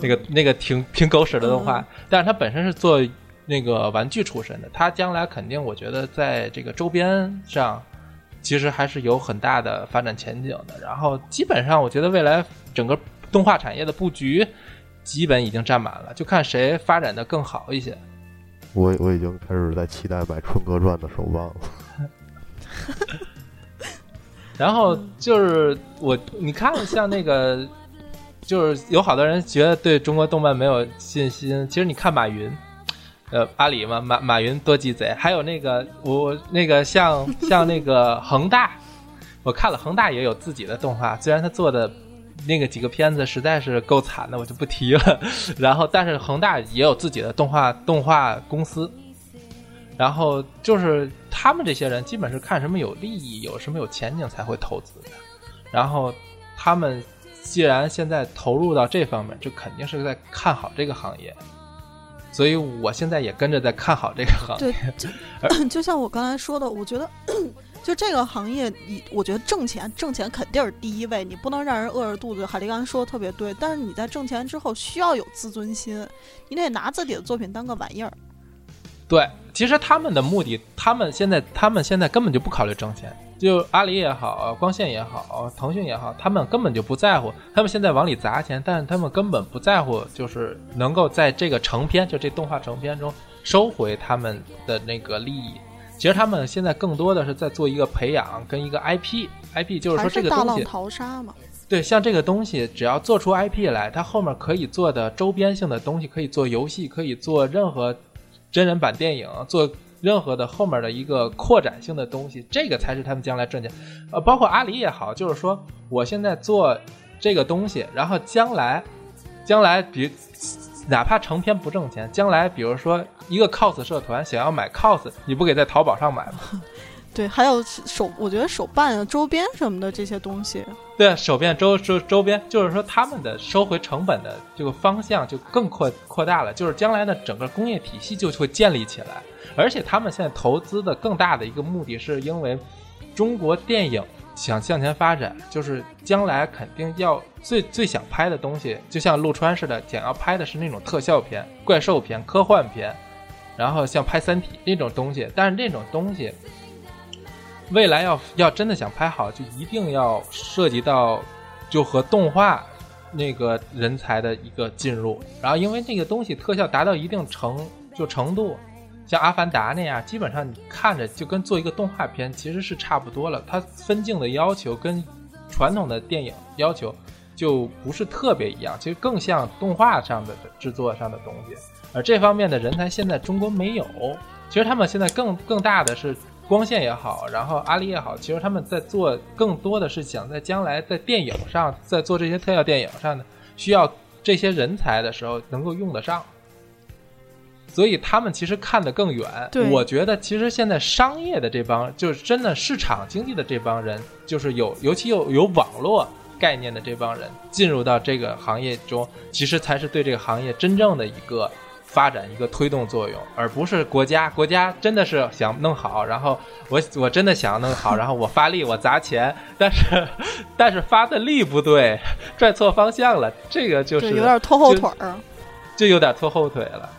[0.01, 2.99] 那个那个挺挺狗屎的动画，但是他本身是做
[3.45, 7.81] 那个玩具出身的，他将来肯定我觉得在这个周边上
[8.41, 10.79] 其实还是有很大的发展前景的。
[10.81, 12.43] 然后基本上我觉得未来
[12.73, 12.97] 整个
[13.31, 14.47] 动画产业的布局
[15.03, 17.97] 基本已经占满了，就看谁发展的更好一些。
[18.73, 21.55] 我我已经开始在期待买《春哥传》的手办了。
[24.57, 27.67] 然后就是我，你看像那个，
[28.45, 31.67] 就是有好多人觉得对中国动漫没有信心。
[31.67, 32.51] 其实你看马云，
[33.31, 35.13] 呃，阿里嘛，马马云多鸡贼。
[35.17, 38.71] 还有那个我那个像 像那个恒大，
[39.43, 41.91] 我看了恒大也有自己的动画，虽然他做的
[42.47, 45.19] 那个几个片子实在是够惨的，我就不提了。
[45.57, 48.91] 然后，但是恒大也有自己的动画动画公司。
[49.97, 55.09] 然后就是他们这些人，基本是看什么有利益、有什么有前景才会投资的。
[55.71, 56.13] 然后
[56.57, 57.01] 他们
[57.45, 61.33] 既然现在投入到这方面，就肯定是在看好这个行业。
[62.31, 64.73] 所以我现在也跟着在看好这个行业。
[64.89, 65.07] 对，
[65.59, 67.09] 就就像我刚才说的，我觉得
[67.81, 72.45] 就这个行业，你我觉得挣钱挣钱肯定是第一位，你不能让人饿着肚子。
[72.45, 76.05] 海丽刚才说的特别对，但是你在挣钱之后需要有自尊心，
[76.49, 78.11] 你得拿自己的作品当个玩意儿。
[79.07, 95.53] 对，其实他们的目的，他们现在他们现在根本就不考虑挣钱，就阿里也好，光线也好，腾讯也好，他们根本就不在乎，他们现在往里砸钱，但是他们根本不在乎，就是能够在这个成片，就这动画成片中收回他们的那个利益。
[95.97, 101.33] 其实他们现在更多的是在做一个培养跟一个 IP，IP 就是说这个大浪东西，淘沙嘛。
[101.69, 107.95] 对，像这个东西，只要做出 IP 来，它后面可以做的周边性的东西，可以做游戏，可以做任何
[108.55, 113.69] 真人版电影，做任何的后面的一个扩展性的东西，这个才是他们将来赚钱。
[114.13, 116.79] 呃，包括阿里也好，就是说我现在做
[117.19, 118.81] 这个东西，然后将来，
[119.43, 120.09] 将来比
[120.87, 126.39] 哪怕成片不挣钱，将来比如说一个 cos 社团想要买 cos，你不给在淘宝上买吗？
[127.15, 130.65] 对，还有手，我觉得手办、周边什么的这些东西，
[130.97, 139.23] 对，手边周周周边，就是说他们的收回成本的这个方向就更扩扩大了，就是将来的整个工业体系就会建立起来，
[139.55, 142.59] 而且他们现在投资的更大的一个目的是因为
[143.15, 144.03] 中国电影
[144.35, 152.93] 想向前发展，就是将来肯定要最最想拍的东西，就像陆川似的，想要拍的是那种特效片、怪兽片、科幻片，
[153.55, 156.33] 然后像拍《三体》那种东西，但是这种东西。
[157.71, 161.21] 未来要要真的想拍好，就一定要涉及到
[161.69, 162.63] 就和动画
[163.11, 167.57] 那个人才的一个进入，然后因为这个东西特效达到一定程
[167.95, 168.55] 就程度，
[169.07, 173.43] 像《阿凡达》那样，基本上你看着就跟做一个动画片其实是差不多了。
[173.47, 175.03] 它分镜的要求跟
[175.49, 176.93] 传统的电影要求
[177.35, 181.55] 就不是特别一样，其实更像动画上的制作上的东西。
[181.93, 183.85] 而这方面的人才现在中国没有，
[184.49, 186.15] 其实他们现在更更大的是。
[186.47, 193.25] 光线也好，然后阿里也好，其实他们在做更多的是想在将来在电影上，在做这些特效电影上呢，
[193.57, 193.91] 需要
[194.21, 196.21] 这些人才的时候能够用得上，
[197.67, 199.27] 所以他们其实看得更远。
[199.71, 211.49] 我觉得其实现在商业的这帮，就是真的市场经济的这帮人，就是有尤其有有网络概念的这帮人进入到这个行业中，其实才是对这个行业真正的一个。
[211.85, 214.29] 发展一个推动作用，而不是国家。
[214.31, 216.37] 国家真的是想弄好，然后
[216.69, 220.07] 我我真的想弄好，然后我发力，我砸钱，但是
[220.57, 221.99] 但是发的力不对，
[222.37, 225.15] 拽错方向了，这个就是对有点拖后腿儿。
[225.77, 226.89] 就有点拖后腿了。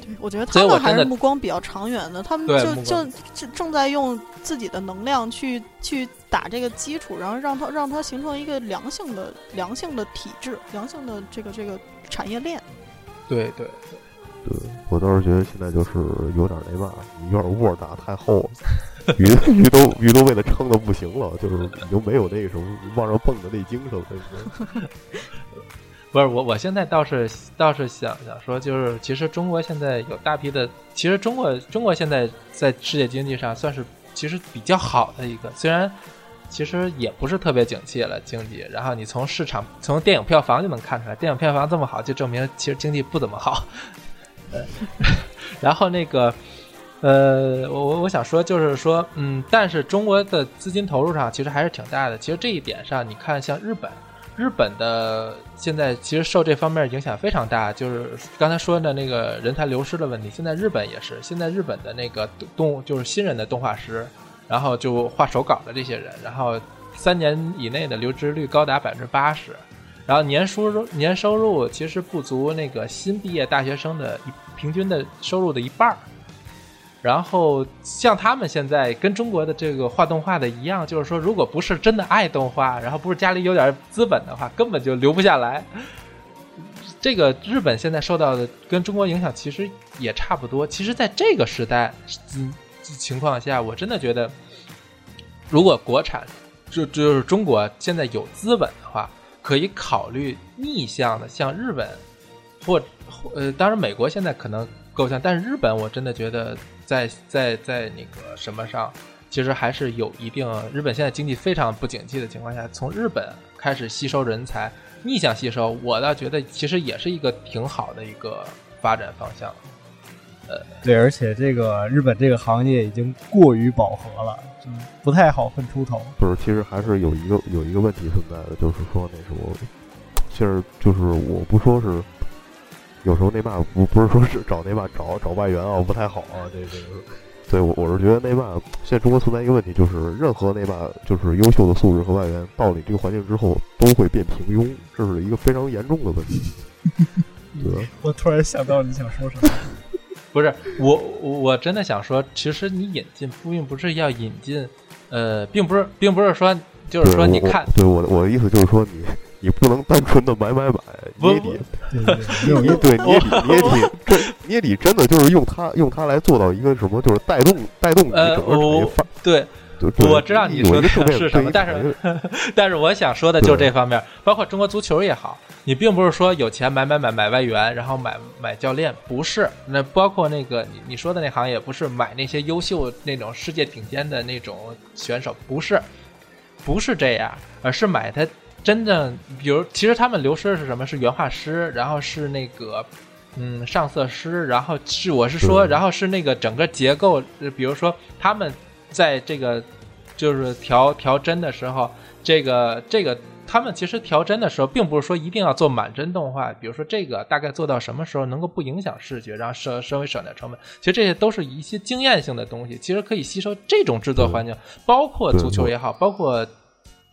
[0.00, 12.62] 对，我觉得他们还是目光比较长远的，他们就就正在用自己的能量去去打这个基础，然后让它让它形成一个良性的良性的体制，良性的这个这个产业链。
[13.28, 13.66] 对对，
[14.44, 15.90] 对对我倒是觉得现在就是
[16.36, 16.92] 有点那嘛，
[17.32, 18.48] 有点窝打太厚
[19.06, 22.64] 了，鱼鱼都鱼都为了撑的不行了，就是已经没有那个什么
[22.94, 24.06] 往上蹦的那精神了。
[26.12, 35.90] 不是我，我现在倒是倒是想想说，就是其实中国现在有大批的，其实中国中国现在在世界经济上算是其实比较好的一个，虽然
[36.48, 43.64] 其实也不是特别景气了经济，然后你从市场从电影票房就能看出来，电影票房这么好，就证明其实经济不怎么好。
[44.52, 44.60] 呃，
[45.60, 46.32] 然后那个。
[47.02, 52.16] 呃，我我我想说，就是说，嗯，但是中国的资金投入上其实还是挺大的。
[52.16, 53.88] 其实这一点上，你看像日本，
[54.34, 60.30] 日本的现在其实受这方面影响非常大，就是刚才说的那个人才流失的问题。
[60.30, 64.06] 现在日本也是，现在日本的那个动就是新人的动画师，
[64.48, 66.60] 然后就画手稿的这些人，然后
[66.94, 69.56] 三年以内的留职率高达百分之八十，
[70.06, 74.18] 然后年收入年收入其实不足那个新毕业大学生的
[74.56, 75.96] 平均的收入的一半儿。
[77.02, 85.62] 然后像他们现在跟中国的这个画动画的一样，就是说，如果不是真的爱动画，然后不是家里有点资本的话，根本就留不下来。
[87.00, 89.70] 这个日本现在受到的跟中国影响其实
[90.00, 90.66] 也差不多。
[90.66, 91.94] 其实，在这个时代，
[92.34, 92.52] 嗯，
[92.94, 94.30] 情况下，我真的觉得，
[95.50, 96.26] 如果国产
[96.70, 99.10] 就就是中国现在有资本的话，
[99.42, 101.88] 可以考虑逆向的像日本
[102.64, 102.80] 或
[103.34, 106.56] 呃，当然美国现在可能够呛，但是日本我真的觉得。
[106.86, 108.92] 在在在那个什么上，
[109.28, 110.48] 其实还是有一定。
[110.72, 113.28] 日本现在经济非常不景气的情况下，从日本
[113.58, 114.70] 开始吸收人才，
[115.02, 118.46] 逆向吸收，我倒觉得其实也是一个挺好的一个
[118.80, 119.52] 发展方向。
[120.48, 124.70] 呃，对，而且这个日本这个行业已经过于饱和了，就
[125.02, 126.00] 不太好混出头。
[126.18, 129.56] 不是，其实还是有一个有一个问题存在的，就是说那什么，
[130.30, 132.02] 其实就是我不说是。
[133.04, 137.00] 有时候内骂不不是说是找内骂找找外援啊不太好啊，这这个，
[137.48, 146.50] 对我我是觉得内骂现在中国存在一个问题，就是任何内骂就是优秀的素质和外援到你这个环境之后都会变平庸，这是一个非常严重的问题。
[147.62, 149.48] 对， 我突然想到你想说什么？
[150.36, 154.68] 不是我我真的想说，其实你引进并不是要引进，
[155.08, 156.54] 呃，并不是并不是说
[156.90, 159.02] 就是说你看，对我的我的意思就是说你。
[159.38, 160.80] 你不能单纯的买买买，
[161.18, 161.50] 你也得，
[161.92, 164.16] 你对，你也得，你也得，这
[164.46, 169.04] 你也得真的就是用它，用它来做到一个什么，就是带动带动你整个产业发。
[169.22, 169.46] 对，
[170.08, 171.94] 我知道你说的是什么，但是
[172.56, 179.50] 但是我想说的就是这方面，包括中国足球也好，你并不是说有钱买买买买外援，然后买买教练，不是。
[179.66, 185.82] 那包括那个你你说的那行业，不是买那些优秀那种世界顶尖的那种选手，不是，
[186.64, 188.24] 不是这样，而是买他。
[188.62, 190.86] 真正，比如，其实他们流失的是什么？
[190.86, 192.84] 是原画师，然后是那个，
[193.36, 197.22] 嗯，上色师，然后是我是说，然后是那个整个结构，
[197.56, 198.52] 比如说他们
[198.90, 199.62] 在这个
[200.16, 201.90] 就是调调帧的时候，
[202.22, 214.54] 这个这个他们其实调帧的时候，并不是说一定要做满帧动画，比如说这个大概做到什么时候能够不影响视觉，然后稍稍微省点成本，其实这些都是一些经验性的东西，其实可以吸收这种制作环境，
[214.84, 216.46] 包括足球也好，包括。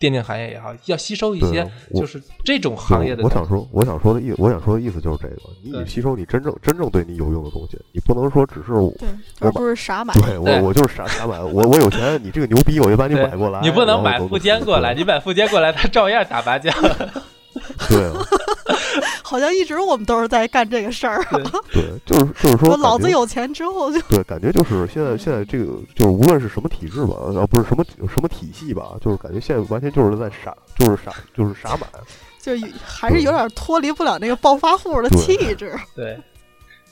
[0.04, 3.24] 电竞行业也好，要吸收一些就是这种行业的。
[3.24, 8.93] 我想说，我想说的意，我想说的意思就是这个：你得吸收你真正真正对你有用的东西，你不能说只是我，
[9.39, 10.14] 而不是傻买。
[10.16, 11.41] 对我，我就是傻傻买。
[11.41, 13.62] 我我有钱，你这个牛逼，我就把你买过来。
[13.62, 16.76] 你不能买富坚过来，你买富坚过来，他照样打麻将。
[17.88, 18.12] 对，
[19.24, 21.24] 好像一直我们都是在干这个事儿。
[21.72, 31.88] 对，就是就是说，老子有钱之后就对，感觉就是现在现在这个就是无论是什么体制吧，啊不是什么什么体系吧，就是感觉现在完全就是在傻，就是傻，就是傻买，
[32.39, 32.51] 就
[32.86, 35.74] 还是有点脱离不了那个暴发户的气质。
[35.95, 36.20] 对。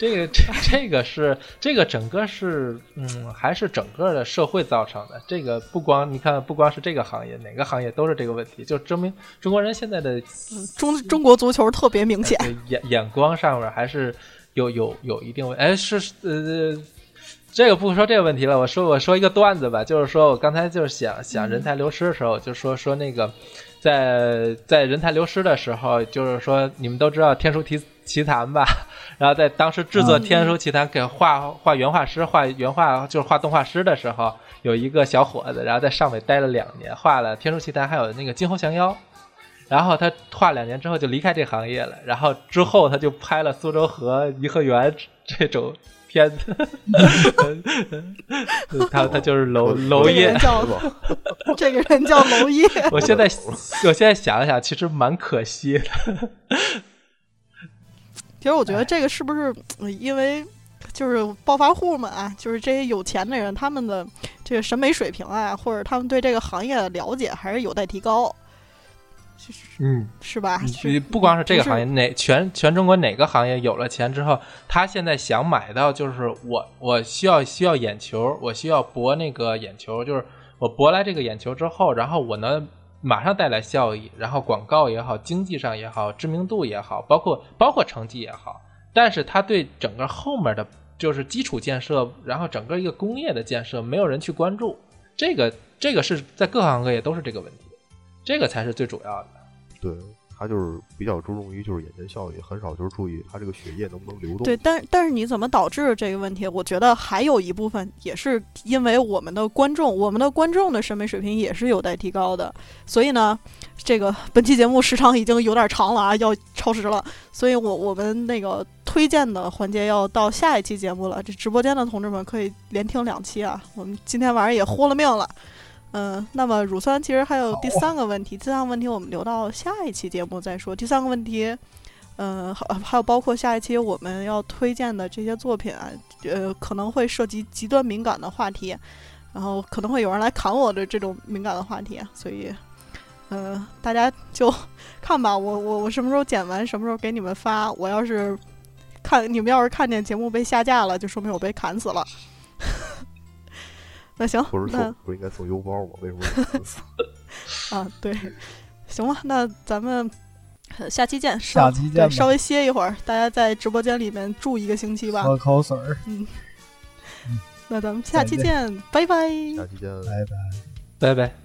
[0.02, 5.22] 这个这 这个是这个整个是嗯，还是整个的社会造成的。
[5.28, 10.20] 这个不光你看，不光是这个行业，哪个行业都是这个问题，就证明中国人现在的
[10.76, 12.36] 中中国足球特别明显，
[12.68, 14.16] 眼眼光上面还是
[14.56, 16.76] 有有有一定问哎，是呃，
[17.54, 23.32] 这个不说这个问题了，我说我说一个段子吧，就是说我刚才就是想想人才流失的时候，就说说那个
[23.80, 28.66] 在在人才流失的时候，就是说你们都知道《天书奇奇谭》吧？
[29.22, 38.90] 然后在当时制作《天书奇谭》给画画原画师画原画就是画动画师的时候，有一个小伙子，然后在上面待了两年，画了《天书奇谭》还有那个《金猴降妖》，
[39.68, 44.92] 然后他画两年之后就离开这行业了，然后之后他就拍了《苏州河》《颐和园》
[45.24, 45.72] 这种
[46.08, 46.56] 片子，
[48.90, 50.34] 他他就是娄 娄烨，
[51.56, 52.68] 这个人叫娄烨。
[52.92, 53.30] 我现在
[53.86, 55.86] 我现在想想，其实蛮可惜的。
[58.42, 59.54] 其实我觉得这个是不是
[60.00, 60.44] 因为
[60.92, 64.06] 就是暴发户们啊，就是这些有钱的人，他们的
[64.44, 68.36] 这个审美水平啊，或者他们对这个行业的了解还是有待提高。
[69.78, 70.62] 嗯，是吧？
[70.84, 80.26] 你不光是这个行业，哪全全中国哪个行业有了钱之后，他现在想买到就是我我需要需要眼球，我需要博那个眼球，就是
[80.58, 82.68] 我博来这个眼球之后，然后我能
[83.02, 88.62] 马上带来效益，然后广告也好，经济上也好，知名度也好，包括包括成绩也好，
[88.94, 90.66] 但是他对整个后面的
[90.98, 94.78] 就是基础建设，然后整个一个工业的建设，没有人去关注，
[95.18, 97.66] 这个这个是在各行各业都是这个问题，
[98.24, 99.28] 这个才是最主要的。
[99.82, 99.92] 对，
[100.42, 104.44] 他就是比较注重于就是眼前效益，很少就是注意他这个血液能不能流动。
[104.44, 106.48] 对，但但是你怎么导致这个问题？
[106.48, 112.52] 我觉得还有一部分也是因为我们的观众，我们的观众的审美水平也是有待提高的。
[112.88, 113.38] 所以呢，
[113.78, 117.06] 这个本期节目时长已经有点长了啊，要超时了。
[117.32, 121.22] 所以我我们那个推荐的环节要到下一期节目了。
[121.22, 123.62] 这直播间的同志们可以连听两期啊。
[123.76, 125.30] 我们今天晚上也豁了命了。
[125.94, 130.74] 嗯，那么乳酸其实还有第三个问题，第三个问题我们留到下一期节目再说。
[130.76, 131.54] 第三个问题，
[132.16, 135.92] 嗯，还还有包括下一期我们要推荐的这些作品啊，
[136.24, 138.76] 呃，可能会涉及极端敏感的话题，
[139.34, 142.56] 然后可能会有人来砍我的这种敏感的话题，所以，
[143.28, 144.54] 呃，大家就
[145.02, 147.70] 看吧，我我我什么时候剪完，什么时候给你们发。
[147.74, 148.38] 我要是
[149.04, 152.06] 看你们要是看见节目被下架了，就说明我被砍死了。
[154.18, 155.92] 那行，那不是说不是应该送邮包吗？
[156.02, 156.84] 为什么不送？
[157.80, 158.16] 啊，对，
[158.88, 160.10] 行吧，那咱们
[160.78, 165.24] 呃下期见，稍下期见稍微歇一会儿，大家在直播间里面住一个星期吧。
[165.24, 165.98] 喝口水儿，
[167.68, 169.28] 那咱们下期见，拜拜。
[169.56, 169.90] 下期见。
[170.04, 170.36] 拜拜。
[171.00, 171.41] 拜拜。